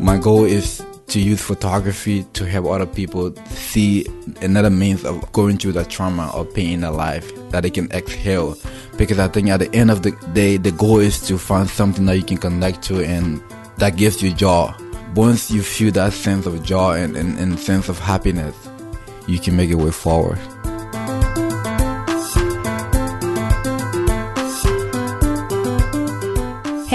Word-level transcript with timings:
My 0.00 0.16
goal 0.16 0.44
is 0.44 0.82
to 1.08 1.20
use 1.20 1.42
photography 1.42 2.24
to 2.32 2.46
help 2.46 2.64
other 2.66 2.86
people 2.86 3.34
see 3.48 4.06
another 4.40 4.70
means 4.70 5.04
of 5.04 5.30
going 5.32 5.58
through 5.58 5.72
the 5.72 5.84
trauma 5.84 6.30
or 6.34 6.46
pain 6.46 6.72
in 6.72 6.80
their 6.80 6.90
life 6.90 7.30
that 7.50 7.64
they 7.64 7.70
can 7.70 7.92
exhale. 7.92 8.56
Because 8.96 9.18
I 9.18 9.28
think 9.28 9.50
at 9.50 9.58
the 9.58 9.70
end 9.74 9.90
of 9.90 10.00
the 10.00 10.12
day, 10.32 10.56
the 10.56 10.72
goal 10.72 11.00
is 11.00 11.20
to 11.28 11.36
find 11.36 11.68
something 11.68 12.06
that 12.06 12.16
you 12.16 12.22
can 12.22 12.38
connect 12.38 12.82
to 12.84 13.04
and 13.04 13.42
that 13.76 13.98
gives 13.98 14.22
you 14.22 14.32
joy. 14.32 14.72
Once 15.14 15.50
you 15.50 15.62
feel 15.62 15.92
that 15.92 16.14
sense 16.14 16.46
of 16.46 16.62
joy 16.62 16.98
and, 16.98 17.14
and, 17.14 17.38
and 17.38 17.58
sense 17.58 17.90
of 17.90 17.98
happiness, 17.98 18.56
you 19.28 19.38
can 19.38 19.54
make 19.54 19.68
your 19.68 19.84
way 19.84 19.90
forward. 19.90 20.38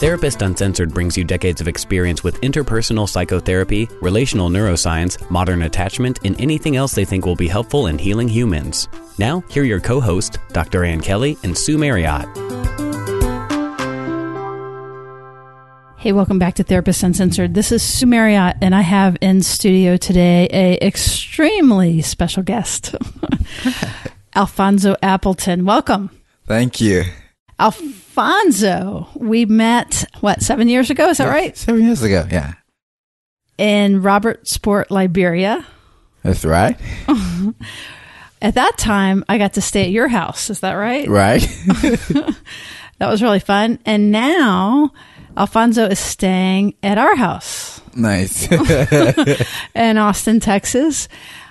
Therapist 0.00 0.40
Uncensored 0.40 0.94
brings 0.94 1.14
you 1.18 1.24
decades 1.24 1.60
of 1.60 1.68
experience 1.68 2.24
with 2.24 2.40
interpersonal 2.40 3.06
psychotherapy, 3.06 3.86
relational 4.00 4.48
neuroscience, 4.48 5.30
modern 5.30 5.60
attachment, 5.60 6.20
and 6.24 6.40
anything 6.40 6.74
else 6.74 6.94
they 6.94 7.04
think 7.04 7.26
will 7.26 7.36
be 7.36 7.48
helpful 7.48 7.86
in 7.86 7.98
healing 7.98 8.26
humans. 8.26 8.88
Now, 9.18 9.44
here 9.50 9.62
are 9.62 9.66
your 9.66 9.78
co 9.78 10.00
hosts, 10.00 10.38
Dr. 10.54 10.84
Ann 10.84 11.02
Kelly 11.02 11.36
and 11.42 11.56
Sue 11.56 11.76
Marriott. 11.76 12.24
Hey, 15.98 16.12
welcome 16.12 16.38
back 16.38 16.54
to 16.54 16.62
Therapist 16.62 17.02
Uncensored. 17.02 17.52
This 17.52 17.70
is 17.70 17.82
Sue 17.82 18.06
Marriott, 18.06 18.56
and 18.62 18.74
I 18.74 18.80
have 18.80 19.18
in 19.20 19.42
studio 19.42 19.98
today 19.98 20.48
a 20.50 20.82
extremely 20.82 22.00
special 22.00 22.42
guest, 22.42 22.92
Alphanso 24.34 24.96
Appleton. 25.02 25.66
Welcome. 25.66 26.08
Thank 26.46 26.80
you. 26.80 27.04
Alphanso, 27.60 29.14
we 29.14 29.44
met, 29.44 30.06
what, 30.20 30.42
seven 30.42 30.68
years 30.68 30.88
ago? 30.90 31.08
Is 31.10 31.18
that 31.18 31.28
right? 31.28 31.56
Seven 31.56 31.84
years 31.84 32.02
ago, 32.02 32.26
yeah. 32.30 32.54
In 33.58 34.00
Robertsport, 34.00 34.90
Liberia. 34.90 35.66
That's 36.22 36.44
right. 36.44 36.80
At 38.42 38.54
that 38.54 38.78
time, 38.78 39.24
I 39.28 39.36
got 39.36 39.52
to 39.54 39.60
stay 39.60 39.84
at 39.84 39.90
your 39.90 40.08
house. 40.08 40.48
Is 40.48 40.60
that 40.60 40.72
right? 40.72 41.06
Right. 41.06 41.46
That 43.00 43.08
was 43.08 43.22
really 43.22 43.40
fun. 43.40 43.78
And 43.86 44.12
now, 44.12 44.92
Alphanso 45.34 45.90
is 45.90 45.98
staying 45.98 46.74
at 46.82 46.98
our 46.98 47.16
house 47.16 47.80
nice. 47.96 48.46
in 49.74 49.96
Austin, 49.96 50.38
Texas, 50.38 51.08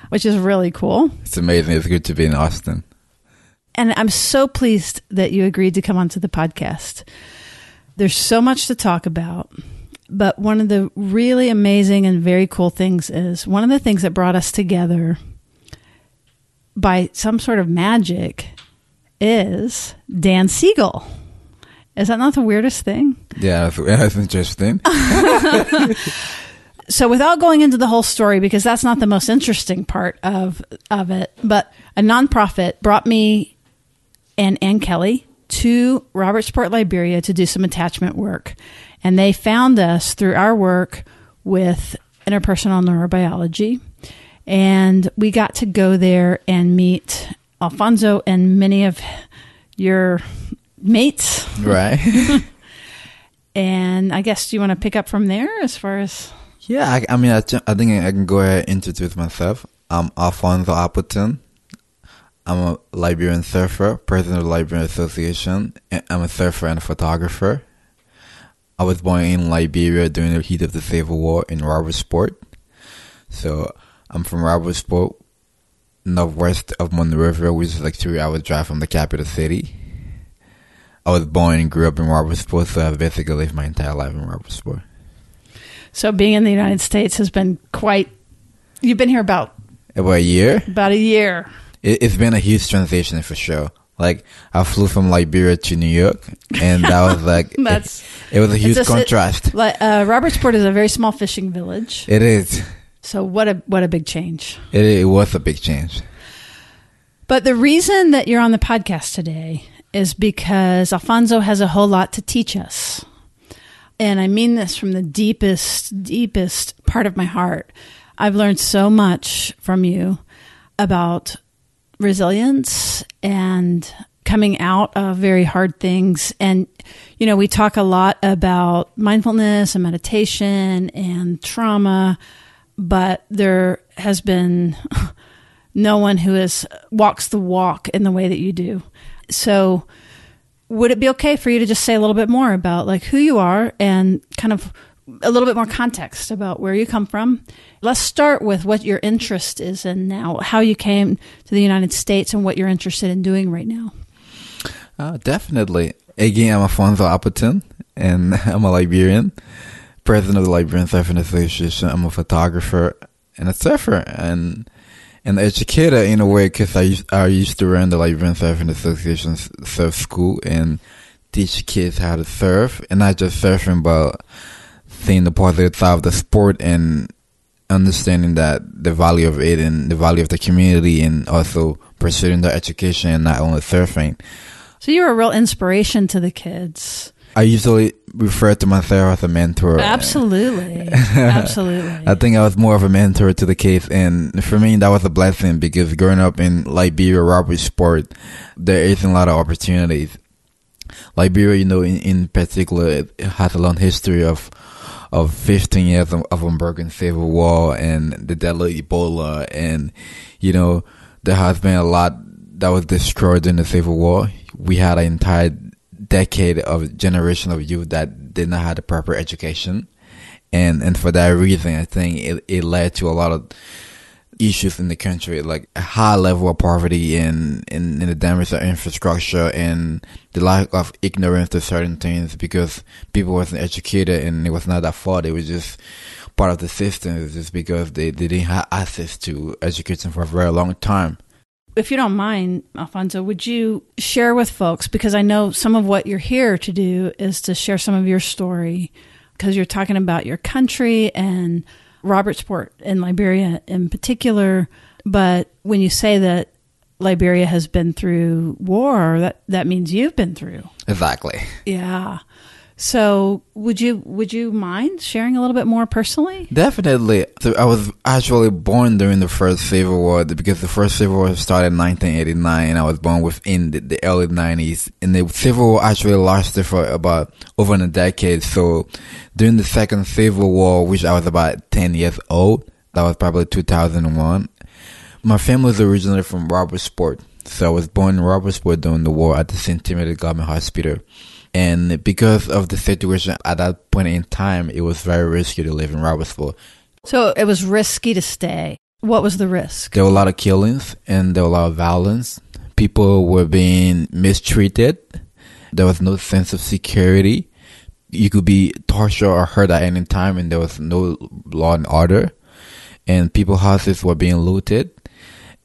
which 0.09 0.27
is 0.27 0.37
really 0.37 0.69
cool. 0.69 1.09
it's 1.23 1.37
amazing. 1.37 1.75
It's 1.75 1.87
good 1.87 2.05
to 2.05 2.13
be 2.13 2.25
in 2.25 2.35
Austin. 2.35 2.83
And 3.79 3.93
I'm 3.95 4.09
so 4.09 4.45
pleased 4.45 5.01
that 5.09 5.31
you 5.31 5.45
agreed 5.45 5.75
to 5.75 5.81
come 5.81 5.95
onto 5.95 6.19
the 6.19 6.27
podcast. 6.27 7.05
There's 7.95 8.13
so 8.13 8.41
much 8.41 8.67
to 8.67 8.75
talk 8.75 9.05
about. 9.05 9.53
But 10.09 10.37
one 10.37 10.59
of 10.59 10.67
the 10.67 10.91
really 10.97 11.47
amazing 11.47 12.05
and 12.05 12.21
very 12.21 12.45
cool 12.45 12.71
things 12.71 13.09
is 13.09 13.47
one 13.47 13.63
of 13.63 13.69
the 13.69 13.79
things 13.79 14.01
that 14.01 14.13
brought 14.13 14.35
us 14.35 14.51
together 14.51 15.17
by 16.75 17.09
some 17.13 17.39
sort 17.39 17.57
of 17.57 17.69
magic 17.69 18.47
is 19.21 19.95
Dan 20.13 20.49
Siegel. 20.49 21.07
Is 21.95 22.09
that 22.09 22.19
not 22.19 22.33
the 22.33 22.41
weirdest 22.41 22.83
thing? 22.83 23.15
Yeah, 23.37 23.69
that's, 23.69 24.15
interesting. 24.17 24.81
so 26.89 27.07
without 27.07 27.39
going 27.39 27.61
into 27.61 27.77
the 27.77 27.87
whole 27.87 28.03
story 28.03 28.41
because 28.41 28.63
that's 28.63 28.83
not 28.83 28.99
the 28.99 29.07
most 29.07 29.29
interesting 29.29 29.85
part 29.85 30.19
of 30.23 30.61
of 30.89 31.11
it 31.11 31.31
but 31.43 31.71
a 31.95 32.01
nonprofit 32.01 32.81
brought 32.81 33.05
me 33.05 33.55
and 34.39 34.57
Ann 34.63 34.79
Kelly 34.79 35.27
to 35.49 36.05
Robertsport 36.15 36.71
Liberia 36.71 37.21
to 37.21 37.33
do 37.33 37.45
some 37.45 37.63
attachment 37.63 38.15
work 38.15 38.55
and 39.03 39.19
they 39.19 39.33
found 39.33 39.77
us 39.77 40.13
through 40.13 40.35
our 40.35 40.55
work 40.55 41.03
with 41.43 41.95
interpersonal 42.25 42.83
neurobiology 42.83 43.81
and 44.47 45.09
we 45.17 45.29
got 45.29 45.55
to 45.55 45.65
go 45.65 45.97
there 45.97 46.39
and 46.47 46.75
meet 46.75 47.29
Alphanso 47.61 48.21
and 48.25 48.57
many 48.57 48.85
of 48.85 48.99
your 49.75 50.21
mates 50.81 51.47
right. 51.59 51.99
and 53.55 54.13
I 54.13 54.21
guess 54.21 54.49
do 54.49 54.55
you 54.55 54.61
want 54.61 54.71
to 54.71 54.77
pick 54.77 54.95
up 54.95 55.09
from 55.09 55.27
there 55.27 55.49
as 55.61 55.77
far 55.77 55.99
as 55.99 56.31
Yeah, 56.61 56.87
I, 56.87 57.05
I 57.09 57.17
mean, 57.17 57.31
I, 57.31 57.41
I 57.65 57.73
think 57.73 58.03
I 58.03 58.11
can 58.11 58.27
go 58.27 58.39
ahead 58.39 58.65
and 58.67 58.69
introduce 58.69 59.15
myself. 59.15 59.65
I'm 59.89 60.09
Alphanso 60.11 60.69
Appleton. 60.69 61.39
I'm 62.49 62.57
a 62.57 62.79
Liberian 62.93 63.43
surfer, 63.43 63.97
president 63.97 64.39
of 64.39 64.45
the 64.45 64.49
Liberian 64.49 64.83
Association. 64.85 65.73
and 65.91 66.03
I'm 66.09 66.21
a 66.23 66.27
surfer 66.27 66.65
and 66.65 66.79
a 66.79 66.81
photographer. 66.81 67.61
I 68.79 68.83
was 68.83 69.01
born 69.03 69.23
in 69.25 69.51
Liberia 69.51 70.09
during 70.09 70.33
the 70.33 70.41
heat 70.41 70.63
of 70.63 70.73
the 70.73 70.81
Civil 70.81 71.19
War 71.19 71.45
in 71.47 71.59
Robertsport. 71.59 72.35
So 73.29 73.71
I'm 74.09 74.23
from 74.23 74.39
Robertsport, 74.39 75.13
northwest 76.05 76.73
of 76.79 76.91
Monrovia, 76.91 77.53
which 77.53 77.67
is 77.67 77.81
like 77.81 77.95
three 77.95 78.19
hours 78.19 78.41
drive 78.41 78.65
from 78.65 78.79
the 78.79 78.87
capital 78.87 79.27
city. 79.27 79.75
I 81.05 81.11
was 81.11 81.25
born 81.27 81.59
and 81.59 81.69
grew 81.69 81.87
up 81.87 81.99
in 81.99 82.05
Robertsport, 82.05 82.65
so 82.65 82.81
I've 82.87 82.97
basically 82.97 83.35
lived 83.35 83.53
my 83.53 83.65
entire 83.65 83.93
life 83.93 84.13
in 84.13 84.25
Robertsport. 84.25 84.81
So 85.91 86.11
being 86.11 86.33
in 86.33 86.45
the 86.45 86.51
United 86.51 86.81
States 86.81 87.17
has 87.17 87.29
been 87.29 87.59
quite. 87.73 88.09
You've 88.81 88.97
been 88.97 89.09
here 89.09 89.19
about 89.21 89.53
About 89.95 90.13
a 90.13 90.21
year. 90.21 90.63
about 90.67 90.91
a 90.93 90.97
year. 90.97 91.47
It, 91.81 92.03
it's 92.03 92.15
been 92.15 92.33
a 92.33 92.39
huge 92.39 92.69
transition 92.69 93.21
for 93.21 93.35
sure. 93.35 93.69
Like 93.97 94.23
I 94.53 94.63
flew 94.63 94.87
from 94.87 95.09
Liberia 95.09 95.57
to 95.57 95.75
New 95.75 95.85
York, 95.87 96.23
and 96.61 96.83
that 96.83 97.01
was 97.13 97.21
like 97.23 97.53
That's- 97.57 98.03
it, 98.31 98.37
it 98.37 98.39
was 98.39 98.53
a 98.53 98.57
huge 98.57 98.77
a- 98.77 98.85
contrast. 98.85 99.53
Like 99.53 99.75
uh, 99.81 100.05
Robertsport 100.05 100.53
is 100.53 100.63
a 100.63 100.71
very 100.71 100.87
small 100.87 101.11
fishing 101.11 101.51
village. 101.51 102.05
It 102.07 102.21
is. 102.21 102.63
So 103.01 103.23
what 103.23 103.47
a 103.47 103.61
what 103.65 103.83
a 103.83 103.87
big 103.87 104.05
change. 104.05 104.57
It, 104.71 104.85
it 104.85 105.05
was 105.05 105.35
a 105.35 105.39
big 105.39 105.59
change. 105.59 106.01
But 107.27 107.43
the 107.43 107.55
reason 107.55 108.11
that 108.11 108.27
you're 108.27 108.41
on 108.41 108.51
the 108.51 108.57
podcast 108.57 109.13
today 109.13 109.65
is 109.93 110.13
because 110.13 110.91
Alfonso 110.93 111.39
has 111.41 111.61
a 111.61 111.67
whole 111.67 111.87
lot 111.87 112.13
to 112.13 112.21
teach 112.21 112.55
us. 112.55 113.05
And 113.99 114.19
I 114.19 114.27
mean 114.27 114.55
this 114.55 114.77
from 114.77 114.93
the 114.93 115.01
deepest, 115.01 116.03
deepest 116.03 116.83
part 116.85 117.05
of 117.05 117.17
my 117.17 117.25
heart. 117.25 117.71
I've 118.17 118.35
learned 118.35 118.59
so 118.59 118.89
much 118.89 119.53
from 119.59 119.83
you 119.83 120.19
about 120.77 121.35
resilience 121.99 123.03
and 123.21 123.93
coming 124.25 124.59
out 124.59 124.95
of 124.95 125.17
very 125.17 125.43
hard 125.43 125.79
things. 125.79 126.33
And, 126.39 126.67
you 127.17 127.25
know, 127.25 127.35
we 127.35 127.47
talk 127.47 127.77
a 127.77 127.81
lot 127.81 128.17
about 128.21 128.95
mindfulness 128.97 129.75
and 129.75 129.83
meditation 129.83 130.89
and 130.91 131.41
trauma, 131.41 132.17
but 132.77 133.25
there 133.29 133.81
has 133.97 134.21
been 134.21 134.77
no 135.73 135.97
one 135.97 136.17
who 136.17 136.33
has 136.33 136.65
walks 136.91 137.29
the 137.29 137.39
walk 137.39 137.89
in 137.89 138.03
the 138.03 138.11
way 138.11 138.27
that 138.27 138.39
you 138.39 138.53
do. 138.53 138.83
So, 139.29 139.85
would 140.69 140.91
it 140.91 140.99
be 140.99 141.09
okay 141.09 141.35
for 141.35 141.49
you 141.49 141.57
to 141.57 141.65
just 141.65 141.83
say 141.83 141.95
a 141.95 141.99
little 141.99 142.13
bit 142.13 142.29
more 142.29 142.53
about 142.53 142.85
like 142.85 143.03
who 143.03 143.17
you 143.17 143.39
are 143.39 143.73
and 143.79 144.21
kind 144.37 144.53
of 144.53 144.71
a 145.21 145.31
little 145.31 145.45
bit 145.45 145.55
more 145.55 145.65
context 145.65 146.31
about 146.31 146.59
where 146.59 146.73
you 146.73 146.85
come 146.85 147.05
from? 147.05 147.43
Let's 147.81 147.99
start 147.99 148.41
with 148.41 148.65
what 148.65 148.83
your 148.83 148.99
interest 149.01 149.59
is 149.59 149.85
in 149.85 150.07
now, 150.07 150.37
how 150.37 150.59
you 150.59 150.75
came 150.75 151.17
to 151.45 151.55
the 151.55 151.61
United 151.61 151.93
States 151.93 152.33
and 152.33 152.43
what 152.43 152.57
you're 152.57 152.67
interested 152.67 153.09
in 153.09 153.21
doing 153.21 153.49
right 153.49 153.67
now. 153.67 153.93
Uh, 154.97 155.17
definitely. 155.17 155.93
Again, 156.17 156.59
I'm 156.59 156.67
Alphanso 156.67 157.09
Appleton, 157.09 157.63
and 157.95 158.33
I'm 158.45 158.63
a 158.63 158.71
Liberian, 158.71 159.31
president 160.03 160.37
of 160.37 160.43
the 160.43 160.51
Liberian 160.51 160.87
Surfing 160.87 161.19
Association. 161.19 161.89
I'm 161.89 162.05
a 162.05 162.11
photographer 162.11 162.97
and 163.37 163.47
a 163.47 163.53
surfer, 163.53 164.03
and 164.05 164.69
an 165.23 165.37
educator 165.37 165.97
in 165.97 166.19
a 166.19 166.27
way 166.27 166.47
because 166.47 166.75
I 166.75 166.81
used, 166.81 167.13
I 167.13 167.27
used 167.27 167.59
to 167.59 167.67
run 167.67 167.89
the 167.89 167.97
Liberian 167.97 168.35
Surfing 168.35 168.69
Association 168.69 169.35
surf 169.35 169.95
school 169.95 170.39
and 170.43 170.79
teach 171.31 171.65
kids 171.65 171.97
how 171.97 172.17
to 172.17 172.25
surf, 172.25 172.81
and 172.89 172.99
not 172.99 173.17
just 173.17 173.41
surfing, 173.41 173.83
but 173.83 174.21
seeing 174.99 175.23
the 175.23 175.31
positive 175.31 175.75
side 175.75 175.93
of 175.93 176.03
the 176.03 176.11
sport 176.11 176.61
and 176.61 177.11
understanding 177.69 178.35
that 178.35 178.61
the 178.83 178.93
value 178.93 179.27
of 179.27 179.39
it 179.39 179.59
and 179.59 179.91
the 179.91 179.95
value 179.95 180.21
of 180.21 180.29
the 180.29 180.37
community, 180.37 181.01
and 181.01 181.27
also 181.27 181.77
pursuing 181.99 182.41
their 182.41 182.53
education 182.53 183.11
and 183.11 183.23
not 183.23 183.39
only 183.39 183.61
surfing. 183.61 184.19
So 184.79 184.91
you 184.91 185.01
were 185.01 185.09
a 185.09 185.13
real 185.13 185.31
inspiration 185.31 186.07
to 186.07 186.19
the 186.19 186.31
kids. 186.31 187.13
I 187.35 187.43
usually 187.43 187.93
refer 188.13 188.55
to 188.55 188.65
myself 188.65 189.19
as 189.19 189.23
a 189.23 189.27
mentor. 189.27 189.79
Absolutely. 189.79 190.89
Absolutely. 190.91 192.07
I 192.07 192.15
think 192.15 192.35
I 192.35 192.41
was 192.41 192.57
more 192.57 192.75
of 192.75 192.83
a 192.83 192.89
mentor 192.89 193.33
to 193.33 193.45
the 193.45 193.55
kids, 193.55 193.87
and 193.89 194.43
for 194.43 194.59
me, 194.59 194.75
that 194.77 194.87
was 194.89 195.05
a 195.05 195.09
blessing 195.09 195.59
because 195.59 195.93
growing 195.95 196.19
up 196.19 196.39
in 196.39 196.63
Liberia, 196.63 197.19
Robertsport, 197.19 198.11
there 198.57 198.83
isn't 198.83 199.09
a 199.09 199.13
lot 199.13 199.27
of 199.27 199.35
opportunities. 199.35 200.17
Liberia, 201.15 201.55
you 201.55 201.65
know, 201.65 201.81
in, 201.81 201.99
in 201.99 202.27
particular, 202.29 202.89
it 202.89 203.19
has 203.19 203.53
a 203.53 203.59
long 203.59 203.77
history 203.77 204.23
of 204.23 204.49
of 205.11 205.33
15 205.33 205.87
years 205.87 206.13
of, 206.13 206.23
of 206.31 206.43
unbroken 206.43 206.89
civil 206.89 207.29
war 207.29 207.75
and 207.75 208.13
the 208.13 208.35
deadly 208.35 208.81
Ebola, 208.81 209.47
and 209.51 209.91
you 210.39 210.53
know, 210.53 210.83
there 211.23 211.35
has 211.35 211.59
been 211.59 211.75
a 211.75 211.83
lot 211.83 212.13
that 212.59 212.69
was 212.69 212.85
destroyed 212.85 213.47
in 213.47 213.55
the 213.55 213.65
civil 213.65 213.97
war. 213.97 214.29
We 214.57 214.77
had 214.77 214.97
an 214.97 215.05
entire 215.05 215.49
decade 215.49 216.59
of 216.59 216.97
generation 216.97 217.51
of 217.51 217.69
youth 217.69 217.89
that 217.89 218.33
did 218.33 218.49
not 218.49 218.61
have 218.61 218.75
the 218.75 218.81
proper 218.81 219.15
education, 219.15 219.87
and 220.53 220.81
and 220.83 220.97
for 220.97 221.11
that 221.11 221.29
reason, 221.29 221.75
I 221.75 221.85
think 221.85 222.17
it, 222.17 222.43
it 222.47 222.63
led 222.63 222.93
to 222.95 223.09
a 223.09 223.11
lot 223.11 223.31
of 223.31 223.49
issues 224.39 224.79
in 224.79 224.87
the 224.87 224.95
country, 224.95 225.41
like 225.41 225.69
a 225.75 225.81
high 225.81 226.15
level 226.15 226.47
of 226.49 226.57
poverty 226.57 227.17
and, 227.17 227.63
and 227.67 228.01
the 228.01 228.15
damage 228.15 228.53
of 228.53 228.61
infrastructure 228.61 229.51
and 229.53 230.05
the 230.31 230.43
lack 230.43 230.73
of 230.73 230.93
ignorance 231.01 231.49
to 231.49 231.61
certain 231.61 231.97
things 231.97 232.35
because 232.35 232.83
people 233.13 233.33
wasn't 233.33 233.61
educated 233.61 234.23
and 234.23 234.47
it 234.47 234.51
was 234.51 234.65
not 234.65 234.81
that 234.81 234.95
fault. 234.95 235.25
It 235.25 235.33
was 235.33 235.47
just 235.47 235.79
part 236.37 236.51
of 236.51 236.59
the 236.59 236.69
system. 236.69 237.17
It 237.17 237.23
was 237.23 237.33
just 237.33 237.51
because 237.51 237.91
they, 237.91 238.11
they 238.11 238.27
didn't 238.29 238.47
have 238.47 238.67
access 238.71 239.17
to 239.19 239.55
education 239.61 240.11
for 240.11 240.23
a 240.23 240.25
very 240.25 240.49
long 240.51 240.73
time. 240.75 241.17
If 241.75 241.91
you 241.91 241.97
don't 241.97 242.15
mind, 242.15 242.63
Alphanso, 242.75 243.23
would 243.23 243.45
you 243.45 243.83
share 243.97 244.33
with 244.33 244.49
folks, 244.49 244.87
because 244.87 245.13
I 245.15 245.21
know 245.21 245.51
some 245.51 245.75
of 245.75 245.85
what 245.85 246.07
you're 246.07 246.17
here 246.17 246.57
to 246.57 246.71
do 246.71 247.11
is 247.19 247.41
to 247.41 247.53
share 247.53 247.77
some 247.77 247.93
of 247.93 248.07
your 248.07 248.19
story, 248.19 248.91
because 249.33 249.55
you're 249.55 249.65
talking 249.65 249.95
about 249.95 250.25
your 250.25 250.37
country 250.37 251.13
and 251.13 251.63
Robertsport 252.03 252.69
in 252.79 253.01
Liberia 253.01 253.61
in 253.67 253.89
particular. 253.89 254.69
But 255.05 255.49
when 255.63 255.81
you 255.81 255.89
say 255.89 256.17
that 256.19 256.49
Liberia 256.99 257.45
has 257.45 257.67
been 257.67 257.93
through 257.93 258.57
war, 258.59 259.19
that, 259.19 259.41
that 259.47 259.67
means 259.67 259.93
you've 259.93 260.15
been 260.15 260.35
through. 260.35 260.69
Exactly. 260.87 261.39
Yeah. 261.65 262.19
So 262.81 263.43
would 263.55 263.81
you 263.81 264.01
would 264.05 264.31
you 264.31 264.53
mind 264.53 265.01
sharing 265.01 265.35
a 265.35 265.41
little 265.41 265.53
bit 265.53 265.67
more 265.67 265.85
personally? 265.85 266.47
Definitely. 266.51 267.25
So 267.41 267.53
I 267.55 267.65
was 267.65 267.91
actually 268.05 268.51
born 268.51 268.97
during 268.97 269.19
the 269.19 269.27
first 269.27 269.67
Civil 269.69 269.99
War 269.99 270.23
because 270.23 270.61
the 270.61 270.69
first 270.69 270.97
Civil 270.97 271.17
War 271.17 271.35
started 271.35 271.73
in 271.73 271.77
1989 271.77 272.69
and 272.69 272.79
I 272.79 272.83
was 272.83 272.97
born 272.97 273.21
within 273.21 273.71
the, 273.71 273.81
the 273.81 274.01
early 274.01 274.27
90s. 274.27 274.89
And 275.01 275.13
the 275.13 275.27
Civil 275.27 275.71
War 275.71 275.83
actually 275.83 276.15
lasted 276.15 276.65
for 276.65 276.85
about 276.85 277.33
over 277.57 277.73
a 277.73 277.85
decade. 277.85 278.43
So 278.43 278.87
during 279.35 279.57
the 279.57 279.65
second 279.65 280.07
Civil 280.07 280.49
War, 280.49 280.87
which 280.87 281.03
I 281.03 281.11
was 281.11 281.27
about 281.27 281.69
10 281.71 281.95
years 281.95 282.17
old, 282.29 282.63
that 282.93 283.03
was 283.03 283.17
probably 283.17 283.45
2001. 283.45 284.47
My 285.23 285.37
family 285.37 285.71
is 285.71 285.81
originally 285.81 286.23
from 286.23 286.47
Robertsport. 286.47 287.19
So 287.43 287.65
I 287.65 287.71
was 287.71 287.89
born 287.89 288.19
in 288.19 288.23
Robertsport 288.23 288.79
during 288.79 289.03
the 289.03 289.11
war 289.11 289.35
at 289.35 289.49
the 289.49 289.57
St. 289.57 289.83
Timothy 289.83 290.15
Government 290.15 290.47
Hospital. 290.47 290.99
And 291.53 292.03
because 292.03 292.49
of 292.49 292.69
the 292.69 292.77
situation 292.77 293.35
at 293.43 293.57
that 293.57 293.91
point 293.91 294.07
in 294.07 294.23
time, 294.23 294.69
it 294.69 294.81
was 294.81 295.01
very 295.01 295.27
risky 295.27 295.63
to 295.63 295.73
live 295.73 295.91
in 295.91 296.01
Robertsville. 296.01 296.55
So 297.05 297.33
it 297.35 297.45
was 297.45 297.65
risky 297.65 298.13
to 298.13 298.21
stay. 298.21 298.77
What 299.01 299.23
was 299.23 299.37
the 299.37 299.47
risk? 299.47 299.93
There 299.93 300.03
were 300.03 300.09
a 300.09 300.13
lot 300.13 300.27
of 300.27 300.37
killings 300.37 300.95
and 301.07 301.33
there 301.33 301.43
were 301.43 301.49
a 301.49 301.53
lot 301.53 301.67
of 301.67 301.75
violence. 301.75 302.39
People 302.75 303.27
were 303.27 303.45
being 303.45 304.07
mistreated. 304.11 304.97
There 305.71 305.85
was 305.85 306.01
no 306.01 306.17
sense 306.17 306.53
of 306.53 306.59
security. 306.59 307.49
You 308.09 308.29
could 308.29 308.45
be 308.45 308.73
tortured 308.87 309.29
or 309.29 309.45
hurt 309.45 309.71
at 309.71 309.83
any 309.83 310.03
time 310.03 310.37
and 310.37 310.51
there 310.51 310.59
was 310.59 310.79
no 310.79 311.17
law 311.45 311.75
and 311.75 311.87
order. 311.87 312.31
And 313.07 313.33
people's 313.33 313.61
houses 313.61 314.03
were 314.03 314.15
being 314.15 314.37
looted 314.37 314.91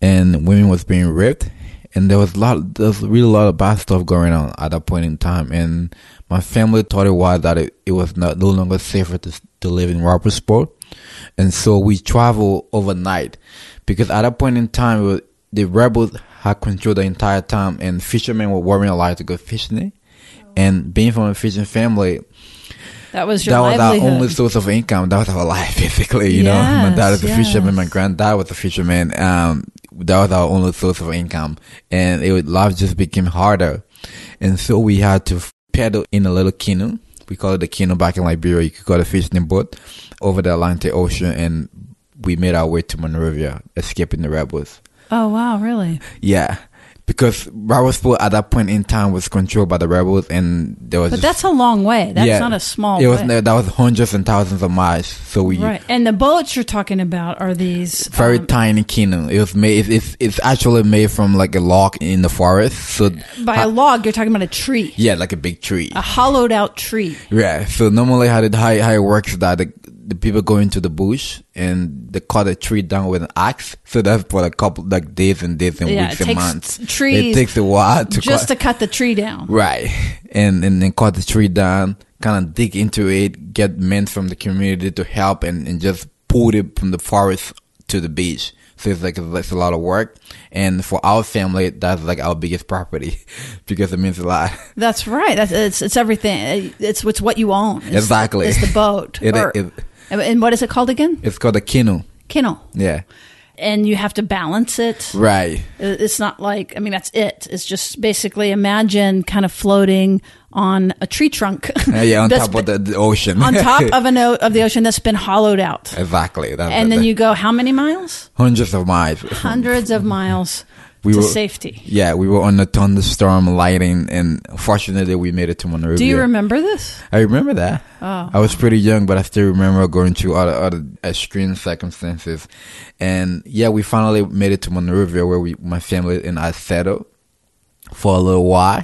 and 0.01 0.47
women 0.47 0.69
was 0.69 0.85
being 0.85 1.09
raped 1.09 1.51
and 1.95 2.11
there 2.11 2.19
was 2.19 2.35
a 2.35 2.39
lot, 2.39 2.75
there 2.75 2.89
was 2.89 3.03
really 3.03 3.29
a 3.29 3.31
lot 3.31 3.49
of 3.49 3.57
bad 3.57 3.79
stuff 3.79 4.05
going 4.05 4.33
on 4.33 4.53
at 4.59 4.73
that 4.73 4.87
point 4.87 5.05
in 5.05 5.17
time. 5.17 5.53
And 5.53 5.95
my 6.29 6.41
family 6.41 6.83
thought 6.83 7.07
it 7.07 7.13
was 7.13 7.41
that 7.43 7.57
it, 7.57 7.75
it 7.87 7.93
was 7.93 8.17
not, 8.17 8.39
no 8.39 8.51
longer 8.51 8.79
safer 8.79 9.17
to, 9.19 9.41
to 9.61 9.69
live 9.69 9.91
in 9.91 9.99
Robertsport. 9.99 10.71
And 11.39 11.55
so 11.55 11.79
we 11.79 11.99
traveled 11.99 12.67
overnight 12.73 13.37
because 13.87 14.11
at 14.11 14.23
that 14.23 14.39
point 14.39 14.59
in 14.59 14.69
time, 14.69 15.05
was, 15.05 15.21
the 15.53 15.67
rebels 15.67 16.17
had 16.41 16.55
control 16.55 16.95
the 16.95 17.03
entire 17.03 17.41
time 17.41 17.79
and 17.81 18.03
fishermen 18.03 18.51
were 18.51 18.59
worrying 18.59 18.93
a 18.93 18.97
lot 18.97 19.17
to 19.19 19.25
go 19.25 19.37
fishing. 19.37 19.93
And 20.57 20.93
being 20.93 21.13
from 21.13 21.25
a 21.25 21.35
fishing 21.35 21.65
family, 21.65 22.21
that 23.13 23.29
was 23.29 23.47
your 23.47 23.55
that 23.55 23.61
was 23.61 23.79
livelihood. 23.79 24.09
our 24.09 24.15
only 24.17 24.29
source 24.29 24.57
of 24.57 24.69
income. 24.69 25.09
That 25.09 25.19
was 25.19 25.29
our 25.29 25.45
life, 25.57 25.77
basically. 25.77 26.35
You 26.35 26.43
know, 26.43 26.55
my 26.55 26.93
dad 26.95 27.13
is 27.13 27.23
a 27.23 27.29
fisherman. 27.29 27.77
My 27.77 27.87
granddad 27.87 28.37
was 28.37 28.51
a 28.51 28.55
fisherman. 28.55 29.17
Um, 29.19 29.65
that 29.99 30.21
was 30.23 30.33
our 30.33 30.49
only 30.49 30.73
source 30.73 31.01
of 31.01 31.13
income, 31.13 31.57
and 31.91 32.23
it 32.23 32.33
would, 32.33 32.49
life 32.49 32.77
just 32.77 32.97
became 32.97 33.27
harder, 33.27 33.83
and 34.41 34.59
so 34.59 34.79
we 34.79 34.97
had 34.97 35.27
to 35.27 35.41
paddle 35.73 36.05
in 36.13 36.27
a 36.27 36.33
little 36.33 36.53
canoe. 36.53 36.99
We 37.29 37.37
call 37.37 37.55
it 37.55 37.59
the 37.59 37.69
canoe 37.69 37.95
back 37.97 38.17
in 38.17 38.25
Liberia. 38.25 38.63
You 38.63 38.71
could 38.71 38.85
call 38.85 38.97
it 38.97 39.03
a 39.03 39.05
fishing 39.05 39.45
boat 39.47 39.77
over 40.21 40.43
the 40.43 40.53
Atlantic 40.53 40.93
Ocean, 40.93 41.33
and 41.33 41.69
we 42.21 42.37
made 42.37 42.55
our 42.55 42.67
way 42.67 42.83
to 42.83 42.99
Monrovia, 42.99 43.63
escaping 43.77 44.23
the 44.23 44.31
rebels. 44.31 44.81
oh 45.11 45.29
wow, 45.29 45.59
really? 45.59 46.01
Yeah. 46.21 46.59
Because 47.07 47.45
Robertsport 47.49 48.17
at 48.21 48.33
that 48.33 48.51
point 48.51 48.71
in 48.71 48.83
time 48.83 49.13
was 49.13 49.29
controlled 49.29 49.69
by 49.69 49.77
the 49.77 49.87
rebels, 49.87 50.27
and 50.29 50.75
there 50.81 51.03
was 51.03 51.11
But 51.11 51.17
just- 51.17 51.23
that's 51.23 51.45
a 51.45 51.51
long 51.51 51.85
way. 51.85 52.13
That's 52.15 52.27
Yeah. 52.27 52.39
not 52.39 52.55
a 52.55 52.61
small 52.61 52.99
it 52.99 53.07
was 53.07 53.21
way. 53.23 53.41
that 53.43 53.53
was 53.53 53.67
hundreds 53.67 54.15
and 54.15 54.25
thousands 54.25 54.63
of 54.63 54.71
miles. 54.71 55.07
So 55.07 55.43
we 55.43 55.59
right. 55.59 55.83
And 55.91 56.07
the 56.07 56.15
boats 56.15 56.57
you're 56.57 56.65
talking 56.65 57.01
about 57.01 57.43
are 57.43 57.53
these 57.53 58.07
very 58.09 58.39
um, 58.39 58.47
tiny 58.47 58.85
canoe. 58.85 59.29
It 59.29 59.39
was 59.39 59.55
made. 59.55 59.87
It's 59.91 60.17
it's 60.19 60.41
actually 60.43 60.83
made 60.83 61.11
from 61.11 61.35
like 61.37 61.55
a 61.55 61.61
log 61.61 61.99
in 62.01 62.23
the 62.23 62.31
forest. 62.31 62.77
So 62.97 63.11
by 63.45 63.57
a 63.61 63.69
log. 63.69 64.07
You're 64.07 64.13
talking 64.13 64.33
about 64.35 64.43
a 64.43 64.47
tree, 64.47 64.95
yeah, 64.97 65.13
like 65.15 65.33
a 65.35 65.37
big 65.37 65.61
tree. 65.61 65.93
a 65.95 66.01
hollowed 66.01 66.53
out 66.53 66.79
tree. 66.79 67.19
Yeah. 67.31 67.67
So 67.67 67.91
normally 67.91 68.29
how 68.29 68.41
it 68.41 68.55
how, 68.55 68.79
how 68.81 68.93
it 68.93 69.03
works 69.03 69.33
is 69.33 69.39
that 69.41 69.59
the, 69.59 69.71
the 70.07 70.15
people 70.15 70.43
go 70.43 70.57
into 70.59 70.81
the 70.81 70.91
bush 70.91 71.41
and 71.55 72.09
they 72.11 72.21
cut 72.21 72.47
a 72.47 72.55
tree 72.55 72.83
down 72.83 73.07
with 73.09 73.23
an 73.23 73.29
axe. 73.37 73.77
So 73.85 74.03
that's 74.03 74.25
for 74.25 74.45
a 74.45 74.51
couple 74.51 74.85
like 74.85 75.15
days 75.15 75.43
and 75.43 75.59
days 75.59 75.81
and 75.81 75.91
Yeah, 75.91 76.09
weeks 76.09 76.21
and 76.21 76.35
months. 76.35 76.79
trees 76.87 77.33
It 77.33 77.35
takes 77.35 77.57
a 77.57 77.65
while 77.65 78.05
to 78.05 78.21
just 78.21 78.49
cut. 78.49 78.59
to 78.59 78.63
cut 78.63 78.79
the 78.81 78.87
tree 78.87 79.15
down. 79.15 79.47
Right. 79.47 79.89
And 80.33 80.65
and 80.65 80.83
then 80.83 80.93
cut 80.93 81.15
the 81.15 81.23
tree 81.23 81.49
down, 81.49 81.97
kind 82.21 82.45
of 82.45 82.55
dig 82.55 82.77
into 82.77 83.09
it, 83.09 83.53
get 83.55 83.79
men 83.79 84.07
from 84.07 84.29
the 84.29 84.37
community 84.37 84.91
to 84.91 85.05
help 85.05 85.43
and, 85.45 85.67
and 85.69 85.81
just 85.81 86.09
pull 86.29 86.55
it 86.55 86.79
from 86.79 86.91
the 86.91 86.99
forest 86.99 87.53
to 87.89 88.01
the 88.01 88.09
beach. 88.09 88.53
So 88.77 88.91
it's 88.91 89.03
like 89.05 89.17
it's 89.17 89.51
a 89.53 89.57
lot 89.57 89.73
of 89.73 89.81
work. 89.81 90.17
And 90.51 90.85
for 90.85 90.99
our 91.07 91.23
family, 91.23 91.71
that's 91.71 92.03
like 92.03 92.19
our 92.21 92.35
biggest 92.35 92.67
property 92.67 93.19
because 93.67 93.93
it 93.93 93.99
means 93.99 94.19
a 94.19 94.27
lot. 94.27 94.51
That's 94.77 95.07
right. 95.07 95.37
That's 95.37 95.53
it's 95.53 95.81
it's 95.81 95.97
everything. 95.97 96.75
It's 96.81 97.05
it's 97.05 97.21
what 97.23 97.39
you 97.39 97.53
own. 97.53 97.79
It's, 97.87 97.95
Exactly. 97.97 98.47
It's 98.49 98.61
the 98.61 98.73
boat. 98.73 99.19
It- 99.23 99.37
Or- 99.37 99.53
it- 99.55 99.73
and 100.11 100.41
what 100.43 100.53
is 100.53 100.63
it 100.63 100.71
called 100.71 100.91
again? 100.91 101.19
It's 101.23 101.39
called 101.39 101.57
a 101.57 101.61
canoe. 101.61 102.01
Kennel. 102.29 102.61
Yeah. 102.73 103.03
And 103.57 103.87
you 103.87 103.95
have 103.95 104.13
to 104.15 104.23
balance 104.23 104.81
it. 104.81 105.13
Right. 105.15 105.63
It's 105.79 106.19
not 106.19 106.41
like 106.41 106.73
I 106.77 106.81
mean 106.81 106.91
that's 106.93 107.11
it. 107.15 107.47
It's 107.51 107.65
just 107.65 108.01
basically 108.01 108.51
imagine 108.51 109.23
kind 109.23 109.45
of 109.45 109.53
floating 109.53 110.21
on 110.53 110.93
a 111.01 111.07
tree 111.07 111.29
trunk. 111.29 111.71
Uh, 111.95 112.01
yeah, 112.01 112.23
on 112.23 112.31
top 112.31 112.55
of 112.55 112.67
the, 112.67 112.79
the 112.79 112.97
ocean. 112.97 113.41
on 113.43 113.55
top 113.55 113.83
of 113.93 114.05
an 114.07 114.17
o- 114.19 114.35
of 114.41 114.53
the 114.53 114.63
ocean 114.63 114.83
that's 114.83 114.99
been 114.99 115.15
hollowed 115.15 115.61
out. 115.61 115.93
exactly. 115.97 116.51
And 116.51 116.59
that- 116.59 116.89
then 116.89 117.05
you 117.05 117.15
go 117.15 117.33
how 117.35 117.53
many 117.53 117.71
miles? 117.73 118.31
hundreds 118.35 118.75
of 118.75 118.87
miles. 118.87 119.21
Hundreds 119.21 119.91
of 119.93 120.03
miles 120.03 120.65
We 121.05 121.13
to 121.13 121.19
were- 121.19 121.25
safety. 121.25 121.83
Yeah, 121.85 122.15
we 122.15 122.27
were 122.29 122.43
on 122.43 122.59
a 122.59 122.67
thunderstorm, 122.67 123.47
lighting, 123.57 124.09
and 124.11 124.41
fortunately 124.59 125.15
we 125.15 125.33
made 125.33 125.51
it 125.51 125.59
to 125.61 125.69
Monrovia. 125.69 125.99
Do 125.99 126.05
you 126.05 126.19
remember 126.19 126.61
this? 126.61 126.99
I 127.13 127.21
remember 127.21 127.55
that. 127.55 127.83
Oh. 128.01 128.31
I 128.33 128.39
was 128.41 128.55
pretty 128.55 128.79
young, 128.79 129.07
but 129.07 129.19
I 129.19 129.23
still 129.23 129.47
remember 129.49 129.87
going 129.87 130.15
through 130.15 130.35
other, 130.37 130.53
other 130.53 130.85
extreme 131.05 131.55
circumstances. 131.55 132.49
And 132.99 133.43
yeah, 133.45 133.69
we 133.69 133.83
finally 133.83 134.25
made 134.25 134.53
it 134.53 134.63
to 134.63 134.71
Monrovia 134.71 135.27
where 135.27 135.39
we, 135.39 135.55
my 135.61 135.79
family 135.81 136.25
and 136.25 136.39
I 136.39 136.51
settled 136.53 137.07
for 137.93 138.17
a 138.17 138.21
little 138.21 138.47
while. 138.47 138.83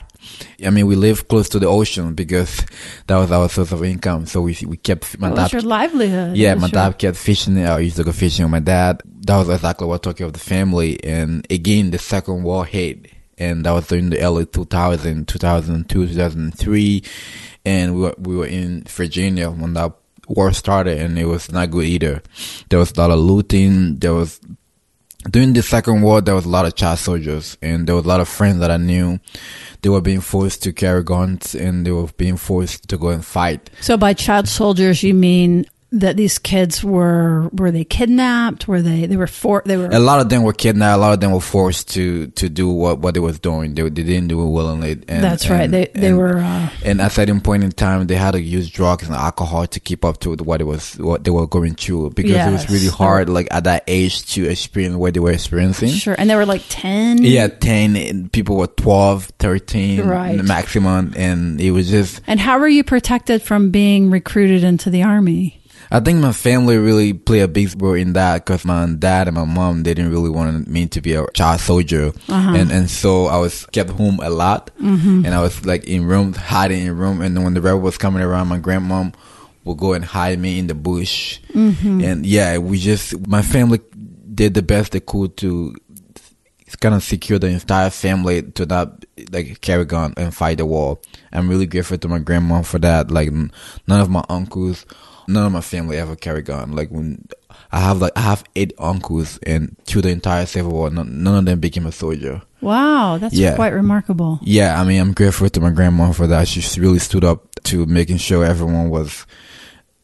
I 0.65 0.71
mean, 0.71 0.87
we 0.87 0.97
lived 0.97 1.29
close 1.29 1.49
to 1.51 1.59
the 1.59 1.67
ocean 1.67 2.15
because 2.15 2.65
that 3.07 3.17
was 3.17 3.31
our 3.33 3.49
source 3.49 3.73
of 3.73 3.83
income. 3.85 4.27
So 4.27 4.41
we, 4.43 4.57
we 4.67 4.77
kept, 4.77 5.19
my 5.19 5.31
was 5.31 5.39
dad, 5.39 5.53
your 5.53 5.63
livelihood? 5.63 6.37
yeah, 6.37 6.55
my 6.55 6.63
your- 6.67 6.71
dad 6.73 6.99
kept 6.99 7.17
fishing. 7.17 7.59
I 7.65 7.79
used 7.81 7.97
to 7.97 8.05
go 8.05 8.13
fishing 8.13 8.45
with 8.45 8.53
my 8.53 8.61
dad. 8.61 9.03
That 9.27 9.37
was 9.39 9.49
exactly 9.49 9.87
what 9.87 10.03
took 10.03 10.17
care 10.19 10.27
of 10.27 10.33
the 10.33 10.39
family. 10.39 11.03
And 11.05 11.47
again, 11.51 11.91
the 11.91 11.99
second 11.99 12.43
war 12.43 12.65
hit. 12.65 13.07
And 13.39 13.65
that 13.65 13.73
was 13.73 13.87
during 13.87 14.11
the 14.11 14.21
early 14.21 14.45
2000, 14.45 15.27
2002, 15.27 16.09
2003. 16.09 17.03
And 17.65 17.95
we 17.95 18.01
were, 18.03 18.15
we 18.19 18.37
were 18.37 18.47
in 18.47 18.85
Virginia 18.85 19.51
when 19.51 19.75
that 19.75 19.93
war 20.29 20.53
started 20.53 20.99
and 20.99 21.19
it 21.19 21.25
was 21.25 21.51
not 21.51 21.71
good 21.71 21.85
either. 21.87 22.23
There 22.69 22.79
was 22.79 22.93
a 22.93 23.01
lot 23.01 23.11
of 23.11 23.19
looting. 23.19 23.99
There 23.99 24.15
was 24.15 24.41
during 25.29 25.53
the 25.53 25.63
Second 25.63 26.03
War, 26.03 26.21
there 26.21 26.35
was 26.35 26.47
a 26.47 26.49
lot 26.49 26.65
of 26.65 26.75
child 26.75 26.99
soldiers, 26.99 27.59
and 27.61 27.87
there 27.87 27.95
was 27.95 28.05
a 28.05 28.09
lot 28.09 28.21
of 28.21 28.29
friends 28.29 28.61
that 28.61 28.71
I 28.71 28.77
knew. 28.77 29.19
They 29.83 29.89
were 29.89 30.01
being 30.01 30.21
forced 30.21 30.63
to 30.63 30.73
carry 30.73 31.03
guns, 31.03 31.55
and 31.55 31.87
they 31.87 31.91
were 31.91 32.07
being 32.17 32.37
forced 32.37 32.89
to 32.89 32.97
go 32.97 33.09
and 33.09 33.25
fight. 33.25 33.71
So 33.81 33.97
by 33.97 34.15
child 34.15 34.49
soldiers, 34.49 35.03
you 35.03 35.15
mean 35.15 35.67
that 35.93 36.17
these 36.17 36.39
kids 36.39 36.85
were 36.85 37.49
were 37.53 37.71
they 37.73 37.85
kidnapped? 37.85 38.69
Were 38.69 38.81
they 38.81 39.07
they 39.07 39.17
were 39.17 39.27
for 39.27 39.63
they 39.67 39.77
were 39.77 39.89
A 39.91 39.99
lot 39.99 40.21
of 40.21 40.29
them 40.29 40.43
were 40.45 40.53
kidnapped. 40.53 40.97
A 40.97 41.01
lot 41.01 41.13
of 41.15 41.21
them 41.21 41.33
were 41.33 41.41
forced 41.41 41.89
to 41.95 42.29
to 42.29 42.49
do 42.49 42.69
what 42.69 43.01
what 43.01 43.15
they 43.15 43.21
was 43.21 43.39
doing. 43.41 43.75
They, 43.75 43.83
they 43.83 44.03
didn't 44.05 44.29
do 44.29 44.41
it 44.41 44.51
willingly. 44.51 44.93
And, 45.09 45.25
That's 45.25 45.51
right. 45.51 45.63
and- 45.63 45.75
They 45.75 45.91
they 45.95 46.09
and- 46.09 46.19
were 46.19 46.39
uh, 46.39 46.69
And 46.85 47.01
at 47.01 47.09
a 47.09 47.11
certain 47.15 47.41
point 47.41 47.65
in 47.65 47.73
time, 47.73 48.07
they 48.07 48.15
had 48.15 48.33
to 48.33 48.41
use 48.41 48.71
drugs 48.71 49.07
and 49.07 49.17
alcohol 49.17 49.67
to 49.67 49.81
keep 49.81 50.05
up 50.05 50.19
to 50.21 50.35
what 50.37 50.61
it 50.61 50.65
was, 50.65 50.97
what 50.99 51.25
they 51.25 51.31
were 51.31 51.47
going 51.47 51.75
through, 51.75 52.11
because 52.11 52.31
it 52.47 52.53
was 52.53 52.71
really 52.71 52.89
hard, 52.89 53.29
like 53.29 53.49
at 53.51 53.65
that 53.65 53.85
age, 53.87 54.25
to 54.35 54.49
experience 54.49 54.95
what 54.97 55.15
they 55.15 55.21
were 55.21 55.33
experiencing. 55.33 55.91
sure, 55.91 56.15
and 56.19 56.31
they 56.31 56.37
were 56.37 56.47
like 56.47 56.63
ten. 56.69 57.23
Yeah, 57.25 57.49
10, 57.49 57.97
and 57.97 58.33
people 58.33 58.57
were 58.57 58.67
12, 58.69 59.25
13, 59.39 60.03
Right. 60.03 60.37
the 60.37 60.43
maximum, 60.45 61.15
and 61.17 61.61
it 61.61 61.73
was 61.73 61.91
just, 61.91 62.21
And 62.27 62.39
how 62.41 62.59
were 62.59 62.69
you 62.69 62.85
protected 62.85 63.43
from 63.43 63.71
being 63.71 64.11
recruited 64.11 64.63
into 64.65 64.89
the 64.91 65.03
army? 65.03 65.60
I 65.93 65.99
think 66.01 66.21
my 66.21 66.33
family 66.33 66.79
really 66.79 67.13
played 67.13 67.43
a 67.43 67.49
big 67.49 67.71
role 67.83 67.95
in 67.95 68.13
that 68.13 68.45
because 68.47 68.65
my 68.65 68.87
dad 68.99 69.27
and 69.27 69.35
my 69.37 69.45
mom 69.45 69.83
they 69.83 69.93
didn't 69.95 70.13
really 70.13 70.31
want 70.31 70.69
me 70.69 70.87
to 70.87 71.01
be 71.01 71.15
a 71.15 71.27
child 71.35 71.61
soldier, 71.61 72.13
Uh-huh. 72.29 72.55
and 72.55 72.71
and 72.71 72.89
so 72.89 73.27
I 73.27 73.39
was 73.39 73.67
kept 73.67 73.91
home 73.91 74.21
a 74.23 74.31
lot, 74.31 74.71
Mm-hmm. 74.81 75.27
and 75.27 75.35
I 75.35 75.41
was 75.43 75.67
like 75.67 75.85
in 75.85 76.05
rooms 76.07 76.37
hiding 76.37 76.87
in 76.87 76.97
room, 76.97 77.21
and 77.21 77.43
when 77.43 77.55
the 77.55 77.61
rebel 77.61 77.81
was 77.81 77.99
coming 77.99 78.23
around, 78.23 78.49
my 78.49 78.59
grandmom 78.61 79.15
would 79.65 79.79
go 79.79 79.93
and 79.93 80.05
hide 80.05 80.39
me 80.39 80.59
in 80.61 80.69
the 80.69 80.75
bush, 80.75 81.41
Mm-hmm. 81.55 82.01
and 82.05 82.25
yeah, 82.25 82.59
we 82.59 82.79
just 82.79 83.27
my 83.27 83.43
family 83.43 83.81
did 84.33 84.55
the 84.55 84.63
best 84.63 84.93
they 84.93 85.01
could 85.01 85.37
to 85.39 85.75
kind 86.79 86.95
of 86.95 87.03
secure 87.03 87.39
the 87.39 87.49
entire 87.49 87.91
family 87.91 88.43
to 88.43 88.65
not 88.65 89.05
like 89.33 89.61
carry 89.61 89.85
gun 89.85 90.15
and 90.17 90.33
fight 90.35 90.59
the 90.59 90.65
war. 90.65 90.99
I'm 91.33 91.49
really 91.51 91.67
grateful 91.67 91.99
to 91.99 92.09
my 92.09 92.21
grandma 92.21 92.63
for 92.63 92.79
that. 92.79 93.11
Like 93.11 93.31
none 93.33 94.01
of 94.01 94.09
my 94.09 94.25
uncles, 94.31 94.87
none 95.29 95.47
of 95.47 95.53
my 95.53 95.61
family 95.61 95.97
ever 95.97 96.17
carry 96.17 96.43
gun. 96.43 96.73
Like 96.73 96.91
when 96.91 97.27
I 97.73 97.81
have 97.81 98.01
like 98.01 98.13
I 98.17 98.21
have 98.23 98.45
eight 98.57 98.73
uncles 98.79 99.39
and 99.45 99.77
through 99.85 100.03
the 100.03 100.11
entire 100.11 100.47
civil 100.47 100.73
war, 100.73 100.91
none, 100.91 101.23
none 101.23 101.37
of 101.39 101.45
them 101.45 101.61
became 101.61 101.87
a 101.87 101.93
soldier. 101.93 102.43
Wow, 102.61 103.19
that's 103.19 103.35
Yeah. 103.35 103.55
quite 103.57 103.73
remarkable. 103.73 104.39
Yeah, 104.43 104.81
I 104.81 104.85
mean 104.85 105.01
I'm 105.01 105.13
grateful 105.13 105.49
to 105.49 105.61
my 105.61 105.71
grandma 105.71 106.13
for 106.13 106.27
that. 106.27 106.49
She 106.49 106.81
really 106.81 106.99
stood 106.99 107.25
up 107.25 107.47
to 107.65 107.87
making 107.87 108.19
sure 108.19 108.45
everyone 108.45 108.91
was 108.91 109.27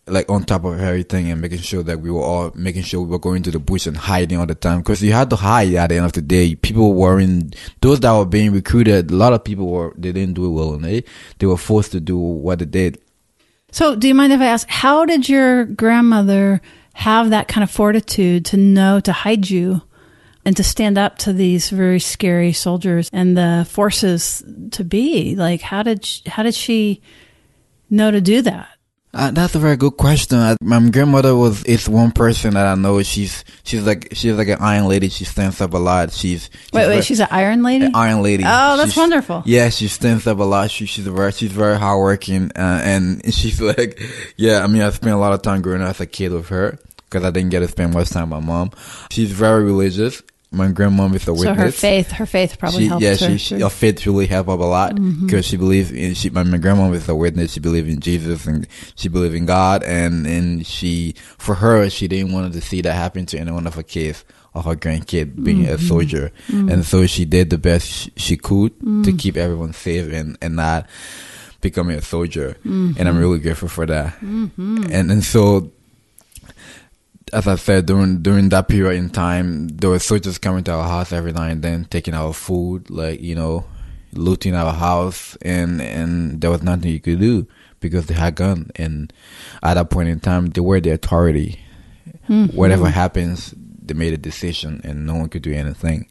like 0.08 0.30
on 0.30 0.44
top 0.44 0.64
of 0.64 0.78
everything 0.78 1.32
and 1.32 1.40
making 1.40 1.58
sure 1.58 1.82
that 1.82 2.00
we 2.00 2.12
were 2.12 2.22
all 2.22 2.52
making 2.54 2.82
sure 2.84 3.00
we 3.00 3.08
were 3.08 3.18
going 3.18 3.42
to 3.42 3.50
the 3.50 3.58
bush 3.58 3.88
and 3.88 3.96
hiding 3.96 4.38
all 4.38 4.46
the 4.46 4.54
time 4.54 4.78
because 4.78 5.02
you 5.02 5.12
had 5.12 5.28
to 5.30 5.34
hide 5.34 5.74
at 5.74 5.88
the 5.88 5.96
end 5.96 6.04
of 6.06 6.12
the 6.12 6.22
day. 6.22 6.54
People 6.54 6.94
were 6.94 7.18
in 7.18 7.50
those 7.80 7.98
that 8.00 8.12
were 8.12 8.24
being 8.24 8.52
recruited. 8.52 9.10
A 9.10 9.14
lot 9.16 9.32
of 9.32 9.42
people 9.42 9.66
were 9.66 9.92
they 9.98 10.12
didn't 10.12 10.34
do 10.34 10.46
it 10.46 10.50
willingly. 10.50 11.04
They 11.40 11.46
were 11.46 11.56
forced 11.56 11.90
to 11.92 12.00
do 12.00 12.16
what 12.16 12.60
they 12.60 12.66
did. 12.66 12.98
So, 13.76 13.94
do 13.94 14.08
you 14.08 14.14
mind 14.14 14.32
if 14.32 14.40
I 14.40 14.46
ask, 14.46 14.66
how 14.70 15.04
did 15.04 15.28
your 15.28 15.66
grandmother 15.66 16.62
have 16.94 17.28
that 17.28 17.46
kind 17.46 17.62
of 17.62 17.70
fortitude 17.70 18.46
to 18.46 18.56
know 18.56 19.00
to 19.00 19.12
hide 19.12 19.50
you 19.50 19.82
and 20.46 20.56
to 20.56 20.64
stand 20.64 20.96
up 20.96 21.18
to 21.18 21.34
these 21.34 21.68
very 21.68 22.00
scary 22.00 22.54
soldiers 22.54 23.10
and 23.12 23.36
the 23.36 23.66
forces 23.68 24.42
to 24.70 24.82
be? 24.82 25.36
Like, 25.36 25.60
how 25.60 25.82
did 25.82 26.06
she, 26.06 26.22
how 26.26 26.42
did 26.42 26.54
she 26.54 27.02
know 27.90 28.10
to 28.10 28.22
do 28.22 28.40
that? 28.40 28.66
Uh, 29.16 29.30
that's 29.30 29.54
a 29.54 29.58
very 29.58 29.76
good 29.76 29.96
question. 29.96 30.38
I, 30.38 30.56
my 30.60 30.88
grandmother 30.90 31.34
was 31.34 31.64
is 31.64 31.88
one 31.88 32.12
person 32.12 32.52
that 32.54 32.66
I 32.66 32.74
know. 32.74 33.02
She's 33.02 33.44
she's 33.64 33.84
like 33.86 34.08
she's 34.12 34.34
like 34.34 34.48
an 34.48 34.58
iron 34.60 34.86
lady. 34.88 35.08
She 35.08 35.24
stands 35.24 35.60
up 35.60 35.72
a 35.72 35.78
lot. 35.78 36.12
She's, 36.12 36.50
she's 36.52 36.72
Wait, 36.72 36.82
very- 36.84 36.96
wait, 36.96 37.04
she's 37.04 37.20
an 37.20 37.28
Iron 37.30 37.62
Lady. 37.62 37.86
an 37.86 37.94
iron 37.94 38.22
lady. 38.22 38.44
Oh, 38.46 38.76
that's 38.76 38.90
She's- 38.92 38.96
wonderful. 38.96 39.42
Yeah, 39.46 39.70
she 39.70 39.88
stands 39.88 40.26
up 40.26 40.38
a 40.38 40.42
lot. 40.42 40.70
She, 40.70 40.84
she's 40.86 41.06
very, 41.06 41.32
she's 41.32 41.50
very 41.52 41.78
hardworking, 41.78 42.50
uh, 42.56 42.80
and 42.84 43.22
she's 43.34 43.60
like, 43.60 44.00
yeah. 44.36 44.62
I 44.62 44.66
mean, 44.66 44.82
I 44.82 44.90
spent 44.90 45.14
a 45.14 45.18
lot 45.18 45.32
of 45.32 45.40
time 45.42 45.62
growing 45.62 45.80
up 45.82 45.88
as 45.90 46.00
a 46.00 46.06
kid 46.06 46.32
with 46.32 46.48
her 46.48 46.78
because 47.08 47.24
I 47.24 47.30
didn't 47.30 47.50
get 47.50 47.60
to 47.60 47.68
spend 47.68 47.94
much 47.94 48.10
time 48.10 48.28
with 48.30 48.40
my 48.40 48.46
mom. 48.46 48.70
She's 49.10 49.32
very 49.32 49.64
religious. 49.64 50.22
My 50.56 50.68
grandmom 50.72 51.14
is 51.14 51.22
a 51.22 51.26
so 51.26 51.32
witness. 51.34 51.56
her 51.58 51.70
faith, 51.70 52.10
her 52.12 52.26
faith 52.26 52.58
probably 52.58 52.80
She, 52.84 52.86
helped 52.88 53.02
yeah, 53.02 53.10
her. 53.10 53.16
she, 53.16 53.38
she, 53.38 53.60
her 53.60 53.68
faith 53.70 54.06
really 54.06 54.26
helped 54.26 54.48
up 54.48 54.60
a 54.60 54.64
lot 54.64 54.94
Mm-hmm. 54.96 55.26
because 55.26 55.44
she 55.46 55.56
believed 55.56 55.92
in 55.92 56.14
she. 56.14 56.30
My, 56.30 56.42
my 56.42 56.58
grandma 56.58 56.90
is 56.92 57.08
a 57.08 57.14
witness. 57.14 57.52
She 57.52 57.60
believed 57.60 57.88
in 57.88 58.00
Jesus 58.00 58.46
and 58.46 58.66
she 58.96 59.08
believed 59.08 59.34
in 59.34 59.46
God, 59.46 59.82
and 59.82 60.26
and 60.26 60.66
she 60.66 61.14
for 61.38 61.54
her 61.56 61.88
she 61.90 62.08
didn't 62.08 62.32
want 62.32 62.52
to 62.52 62.60
see 62.60 62.80
that 62.80 62.94
happen 62.94 63.26
to 63.26 63.38
any 63.38 63.52
one 63.52 63.66
of 63.66 63.74
her 63.74 63.82
kids 63.82 64.24
or 64.54 64.62
her 64.62 64.74
grandkid 64.76 65.44
being 65.44 65.64
Mm-hmm. 65.64 65.74
a 65.74 65.78
soldier, 65.78 66.32
and 66.48 66.84
so 66.84 67.06
she 67.06 67.24
did 67.26 67.50
the 67.50 67.58
best 67.58 67.86
she, 67.86 68.12
she 68.16 68.36
could 68.36 68.72
to 69.04 69.12
keep 69.12 69.36
everyone 69.36 69.72
safe 69.74 70.10
and 70.12 70.38
and 70.40 70.56
not 70.56 70.86
becoming 71.60 71.96
a 71.98 72.02
soldier, 72.02 72.56
and 72.64 72.98
I'm 73.08 73.18
really 73.18 73.38
grateful 73.38 73.68
for 73.68 73.84
that. 73.86 74.20
And 74.22 75.10
and 75.10 75.22
so 75.24 75.72
as 77.32 77.48
I 77.48 77.56
said, 77.56 77.86
during 77.86 78.22
during 78.22 78.48
that 78.50 78.68
period 78.68 78.98
in 78.98 79.10
time, 79.10 79.68
there 79.68 79.90
were 79.90 79.98
soldiers 79.98 80.38
coming 80.38 80.64
to 80.64 80.72
our 80.72 80.88
house 80.88 81.12
every 81.12 81.32
now 81.32 81.42
and 81.44 81.62
then, 81.62 81.84
taking 81.86 82.14
our 82.14 82.32
food, 82.32 82.88
like 82.88 83.20
you 83.20 83.34
know, 83.34 83.64
looting 84.12 84.54
our 84.54 84.72
house, 84.72 85.36
and 85.42 85.82
and 85.82 86.40
there 86.40 86.50
was 86.50 86.62
nothing 86.62 86.92
you 86.92 87.00
could 87.00 87.20
do 87.20 87.46
because 87.80 88.06
they 88.06 88.14
had 88.14 88.36
gun. 88.36 88.70
And 88.76 89.12
at 89.62 89.74
that 89.74 89.90
point 89.90 90.08
in 90.08 90.20
time, 90.20 90.46
they 90.46 90.60
were 90.60 90.80
the 90.80 90.90
authority. 90.90 91.60
Hmm. 92.26 92.46
Whatever 92.46 92.88
happens, 92.88 93.54
they 93.56 93.94
made 93.94 94.12
a 94.12 94.18
decision, 94.18 94.80
and 94.84 95.06
no 95.06 95.16
one 95.16 95.28
could 95.28 95.42
do 95.42 95.52
anything. 95.52 96.08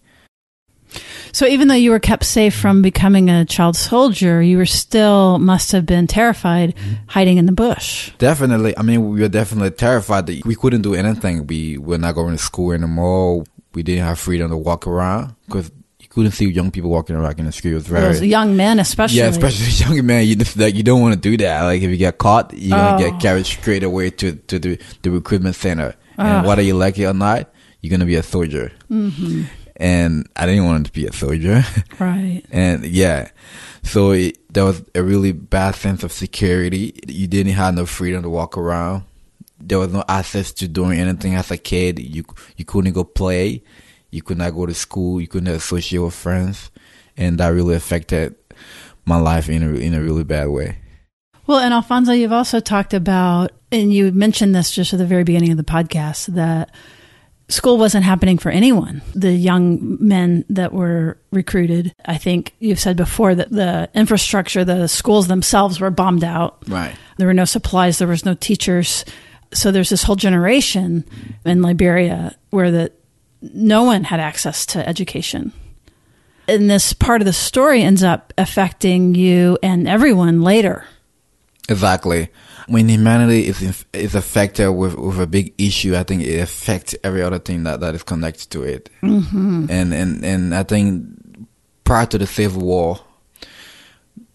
So 1.31 1.45
even 1.45 1.67
though 1.67 1.75
you 1.75 1.91
were 1.91 1.99
kept 1.99 2.23
safe 2.25 2.55
from 2.55 2.81
becoming 2.81 3.29
a 3.29 3.45
child 3.45 3.75
soldier, 3.75 4.41
you 4.41 4.57
were 4.57 4.65
still 4.65 5.37
must 5.39 5.71
have 5.71 5.85
been 5.85 6.07
terrified 6.07 6.75
mm-hmm. 6.75 6.93
hiding 7.07 7.37
in 7.37 7.45
the 7.45 7.51
bush. 7.51 8.11
Definitely. 8.17 8.77
I 8.77 8.81
mean, 8.83 9.09
we 9.09 9.19
were 9.21 9.27
definitely 9.27 9.71
terrified 9.71 10.27
that 10.27 10.45
we 10.45 10.55
couldn't 10.55 10.81
do 10.81 10.93
anything. 10.95 11.47
We 11.47 11.77
were 11.77 11.97
not 11.97 12.15
going 12.15 12.35
to 12.37 12.41
school 12.41 12.71
anymore. 12.71 13.43
We 13.73 13.83
didn't 13.83 14.05
have 14.05 14.17
freedom 14.19 14.49
to 14.51 14.57
walk 14.57 14.87
around 14.87 15.35
because 15.47 15.69
you 15.99 16.07
couldn't 16.07 16.31
see 16.31 16.49
young 16.49 16.71
people 16.71 16.89
walking 16.89 17.15
around 17.17 17.37
in 17.39 17.45
the 17.45 17.51
street. 17.51 17.71
It 17.71 17.75
was 17.75 17.87
very 17.87 18.01
Those 18.13 18.21
young 18.23 18.55
men, 18.55 18.79
especially. 18.79 19.17
Yeah, 19.17 19.27
especially 19.27 19.67
young 19.95 20.05
men. 20.05 20.25
You 20.25 20.37
just 20.37 20.55
like 20.55 20.75
you 20.75 20.83
don't 20.83 21.01
want 21.01 21.15
to 21.15 21.19
do 21.19 21.35
that. 21.43 21.63
Like 21.63 21.81
if 21.81 21.89
you 21.89 21.97
get 21.97 22.17
caught, 22.17 22.53
you're 22.53 22.77
gonna 22.77 22.95
Oh. 22.95 23.11
get 23.11 23.19
carried 23.19 23.45
straight 23.45 23.83
away 23.83 24.09
to 24.11 24.35
to 24.35 24.59
the 24.59 24.79
the 25.01 25.11
recruitment 25.11 25.55
center. 25.55 25.95
And 26.17 26.47
whether 26.47 26.61
you 26.61 26.75
like 26.75 26.97
it 26.97 27.03
or 27.05 27.13
not, 27.13 27.51
you're 27.81 27.91
gonna 27.91 28.05
be 28.05 28.15
a 28.15 28.23
soldier. 28.23 28.71
Mm-hmm. 28.89 29.43
And 29.77 30.27
I 30.35 30.45
didn't 30.45 30.65
want 30.65 30.85
to 30.85 30.91
be 30.91 31.05
a 31.05 31.13
soldier. 31.13 31.63
Right. 31.99 32.43
and 32.51 32.85
yeah, 32.85 33.29
so 33.83 34.11
it, 34.11 34.37
there 34.53 34.65
was 34.65 34.83
a 34.95 35.03
really 35.03 35.31
bad 35.31 35.75
sense 35.75 36.03
of 36.03 36.11
security. 36.11 36.99
You 37.07 37.27
didn't 37.27 37.53
have 37.53 37.73
no 37.75 37.85
freedom 37.85 38.23
to 38.23 38.29
walk 38.29 38.57
around. 38.57 39.03
There 39.59 39.79
was 39.79 39.93
no 39.93 40.03
access 40.09 40.51
to 40.53 40.67
doing 40.67 40.99
anything 40.99 41.35
as 41.35 41.51
a 41.51 41.57
kid. 41.57 41.99
You 41.99 42.23
you 42.57 42.65
couldn't 42.65 42.93
go 42.93 43.03
play. 43.03 43.63
You 44.11 44.21
could 44.21 44.37
not 44.37 44.53
go 44.53 44.65
to 44.65 44.73
school. 44.73 45.21
You 45.21 45.27
couldn't 45.27 45.53
associate 45.53 45.99
with 45.99 46.13
friends, 46.13 46.71
and 47.15 47.37
that 47.39 47.49
really 47.49 47.75
affected 47.75 48.35
my 49.05 49.17
life 49.17 49.49
in 49.49 49.63
a 49.63 49.73
in 49.75 49.93
a 49.93 50.01
really 50.01 50.23
bad 50.23 50.49
way. 50.49 50.77
Well, 51.47 51.59
and 51.59 51.73
Alphanso, 51.73 52.17
you've 52.17 52.31
also 52.31 52.59
talked 52.59 52.93
about, 52.93 53.51
and 53.71 53.93
you 53.93 54.11
mentioned 54.11 54.55
this 54.55 54.71
just 54.71 54.93
at 54.93 54.99
the 54.99 55.05
very 55.05 55.23
beginning 55.23 55.51
of 55.51 55.57
the 55.57 55.63
podcast, 55.63 56.27
that 56.33 56.71
school 57.47 57.77
wasn't 57.77 58.03
happening 58.03 58.37
for 58.37 58.49
anyone. 58.49 59.01
The 59.13 59.31
young 59.31 59.97
men 59.99 60.45
that 60.49 60.73
were 60.73 61.17
recruited, 61.31 61.93
I 62.05 62.17
think 62.17 62.55
you've 62.59 62.79
said 62.79 62.97
before 62.97 63.35
that 63.35 63.51
the 63.51 63.89
infrastructure, 63.93 64.65
the 64.65 64.87
schools 64.87 65.27
themselves 65.27 65.79
were 65.79 65.91
bombed 65.91 66.23
out. 66.23 66.57
Right. 66.67 66.95
There 67.17 67.27
were 67.27 67.33
no 67.33 67.45
supplies, 67.45 67.97
there 67.97 68.07
was 68.07 68.25
no 68.25 68.33
teachers. 68.33 69.05
So 69.53 69.71
there's 69.71 69.89
this 69.89 70.03
whole 70.03 70.15
generation 70.15 71.05
in 71.45 71.61
Liberia 71.61 72.35
where 72.49 72.71
that 72.71 72.93
no 73.53 73.83
one 73.83 74.03
had 74.03 74.19
access 74.19 74.65
to 74.67 74.87
education. 74.87 75.53
And 76.47 76.69
this 76.69 76.93
part 76.93 77.21
of 77.21 77.25
the 77.25 77.33
story 77.33 77.81
ends 77.81 78.03
up 78.03 78.33
affecting 78.37 79.15
you 79.15 79.57
and 79.63 79.87
everyone 79.87 80.41
later. 80.41 80.85
Exactly. 81.69 82.29
When 82.67 82.89
humanity 82.89 83.47
is 83.47 83.61
inf- 83.61 83.85
is 83.93 84.15
affected 84.15 84.71
with, 84.71 84.95
with 84.95 85.19
a 85.19 85.27
big 85.27 85.53
issue, 85.57 85.95
I 85.95 86.03
think 86.03 86.23
it 86.23 86.39
affects 86.39 86.95
every 87.03 87.21
other 87.21 87.39
thing 87.39 87.63
that, 87.63 87.79
that 87.81 87.93
is 87.93 88.03
connected 88.03 88.49
to 88.51 88.63
it. 88.63 88.89
Mm-hmm. 89.03 89.67
And 89.69 89.93
and 89.93 90.25
and 90.25 90.55
I 90.55 90.63
think 90.63 91.05
prior 91.83 92.07
to 92.07 92.17
the 92.17 92.25
Civil 92.25 92.63
War, 92.63 92.99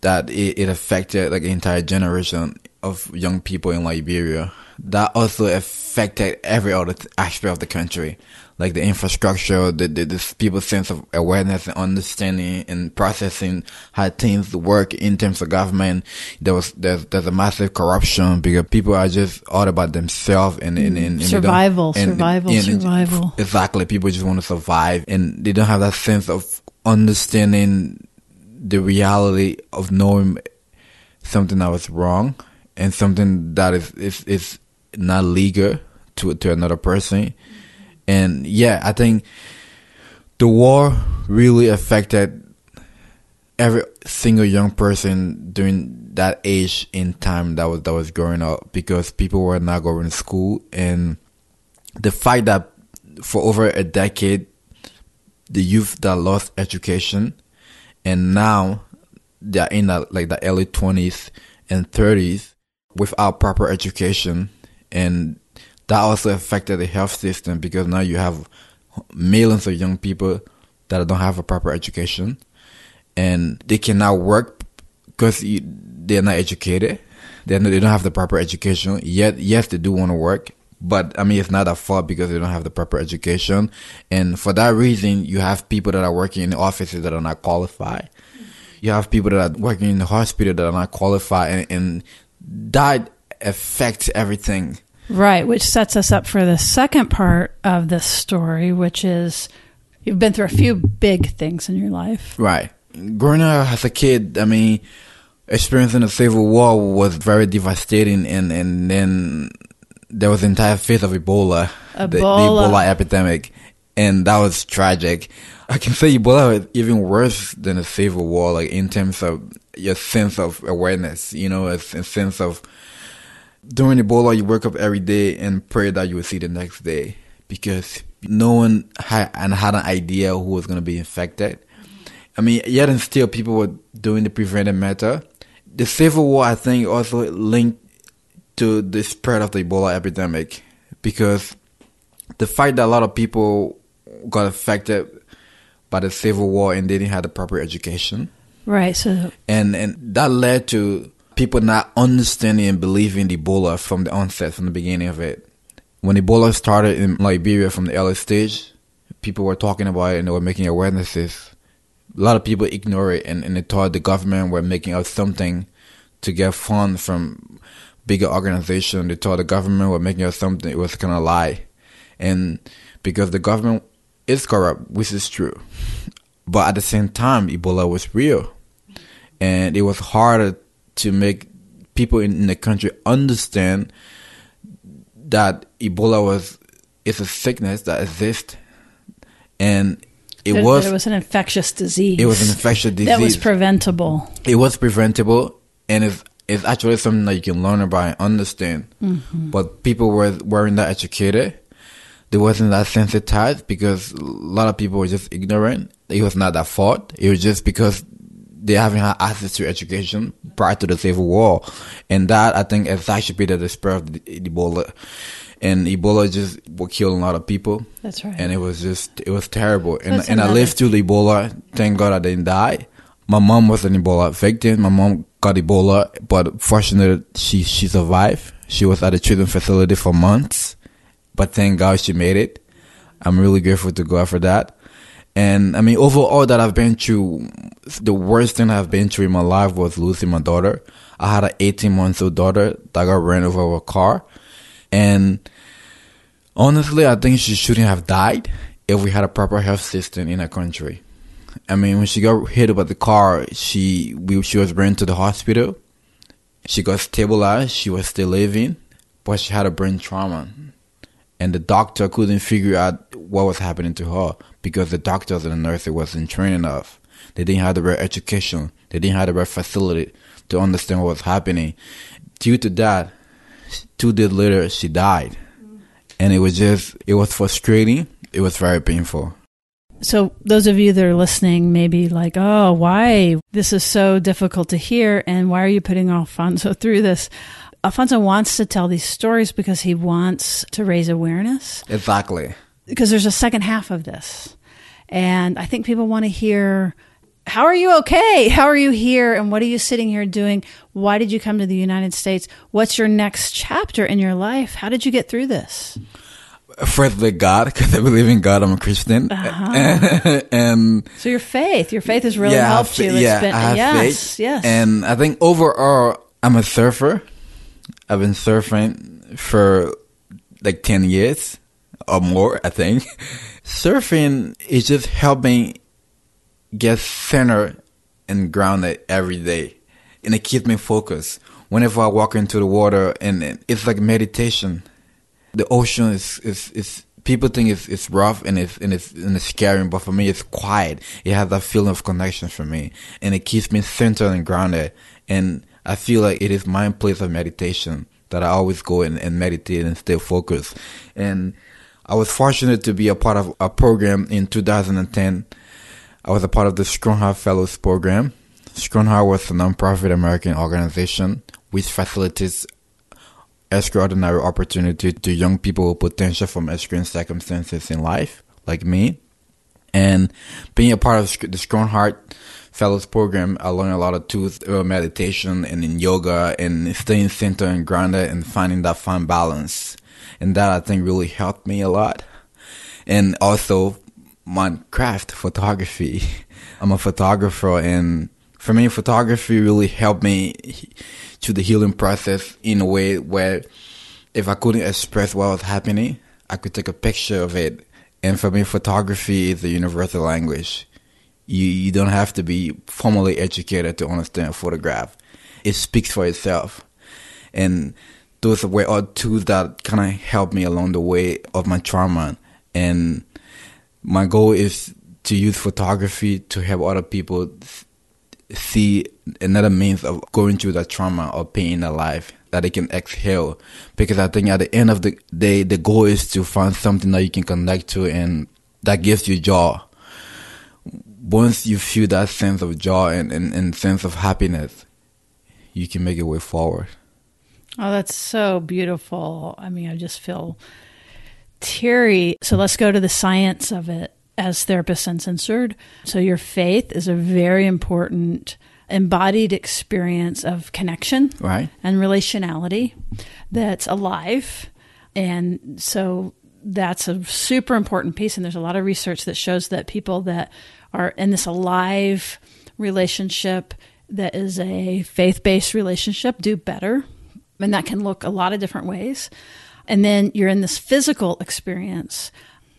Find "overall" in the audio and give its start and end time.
235.97-236.45, 315.41-316.19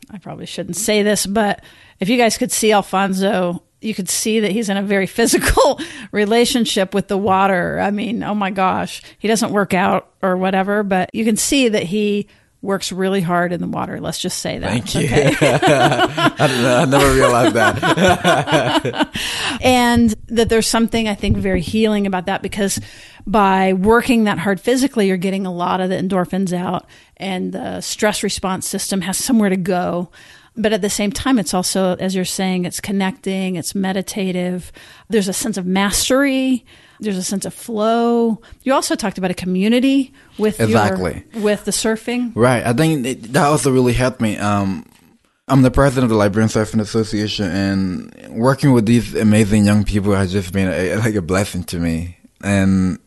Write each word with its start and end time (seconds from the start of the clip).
I 0.10 0.17
probably 0.17 0.46
shouldn't 0.46 0.76
say 0.76 1.04
this, 1.04 1.26
but 1.26 1.63
if 2.00 2.10
you 2.10 2.17
guys 2.17 2.38
could 2.38 2.52
see 2.52 2.70
Alphanso, 2.70 3.62
you 3.82 3.94
could 3.94 4.10
see 4.10 4.39
that 4.41 4.52
he's 4.52 4.70
in 4.70 4.78
a 4.78 4.84
very 4.84 5.08
physical 5.08 5.80
relationship 6.12 6.94
with 6.94 7.08
the 7.08 7.17
water. 7.17 7.80
I 7.80 7.91
mean, 7.91 8.24
oh 8.24 8.36
my 8.36 8.52
gosh, 8.52 9.02
he 9.20 9.28
doesn't 9.28 9.52
work 9.52 9.74
out 9.74 10.12
or 10.22 10.38
whatever, 10.38 10.84
but 10.84 11.13
you 11.13 11.26
can 11.26 11.38
see 11.38 11.70
that 11.70 11.84
he 11.84 12.28
works 12.62 12.91
really 12.91 13.21
hard 13.21 13.54
in 13.54 13.60
the 13.60 13.67
water. 13.67 14.00
Let's 14.00 14.19
just 14.19 14.39
say 14.39 14.60
that. 14.60 14.69
Thank 14.69 14.93
you. 14.93 15.06
okay? 15.06 15.36
I, 15.41 16.82
I 16.82 16.86
never 16.86 17.13
realized 17.13 17.56
that. 17.56 19.10
and 19.62 20.13
that 20.28 20.50
there's 20.50 20.67
something 20.67 21.08
I 21.08 21.15
think 21.15 21.38
very 21.38 21.62
healing 21.62 22.06
about 22.06 22.28
that 22.28 22.43
because 22.43 22.80
by 23.26 23.74
working 23.74 24.26
that 24.26 24.38
hard 24.38 24.60
physically, 24.60 25.08
you're 25.08 25.17
getting 25.17 25.45
a 25.45 25.54
lot 25.54 25.82
of 25.82 25.89
the 25.89 25.95
endorphins 25.95 26.54
out 26.54 26.86
and 27.17 27.52
the 27.52 27.82
stress 27.82 28.21
response 28.21 28.67
system 28.67 29.02
has 29.02 29.17
somewhere 29.17 29.50
to 29.50 29.58
go. 29.58 30.12
But 30.56 30.74
at 30.74 30.82
the 30.82 30.89
same 30.89 31.12
time, 31.12 31.39
it's 31.39 31.54
also, 31.54 31.95
as 31.95 32.13
you're 32.13 32.26
saying, 32.26 32.65
it's 32.65 32.82
connecting, 32.82 33.56
it's 33.56 33.74
meditative. 33.74 34.71
There's 35.10 35.30
a 35.30 35.34
sense 35.34 35.58
of 35.58 35.65
mastery. 35.65 36.65
There's 37.02 37.18
a 37.18 37.24
sense 37.24 37.46
of 37.46 37.54
flow. 37.54 38.42
You 38.64 38.74
also 38.74 38.96
talked 38.96 39.18
about 39.18 39.32
a 39.32 39.34
community 39.34 40.14
with 40.38 40.60
your- 40.60 40.68
Exactly. 40.70 41.24
with 41.34 41.66
the 41.66 41.72
surfing. 41.72 42.32
Right. 42.36 42.64
I 42.66 42.74
think 42.74 43.06
it, 43.06 43.34
that 43.34 43.44
also 43.46 43.72
really 43.72 43.94
helped 43.94 44.22
me. 44.22 44.38
Um, 44.38 44.86
I'm 45.48 45.64
the 45.64 45.72
president 45.72 46.04
of 46.06 46.10
the 46.12 46.16
Liberian 46.16 46.48
Surfing 46.50 46.80
Association, 46.80 47.46
and 47.52 48.14
working 48.40 48.72
with 48.72 48.86
these 48.86 49.16
amazing 49.16 49.66
young 49.66 49.84
people 49.84 50.14
has 50.14 50.32
just 50.32 50.54
been 50.54 50.70
a, 50.70 50.96
like 50.98 51.16
a 51.16 51.22
blessing 51.22 51.64
to 51.66 51.80
me. 51.80 52.18
And 52.44 53.00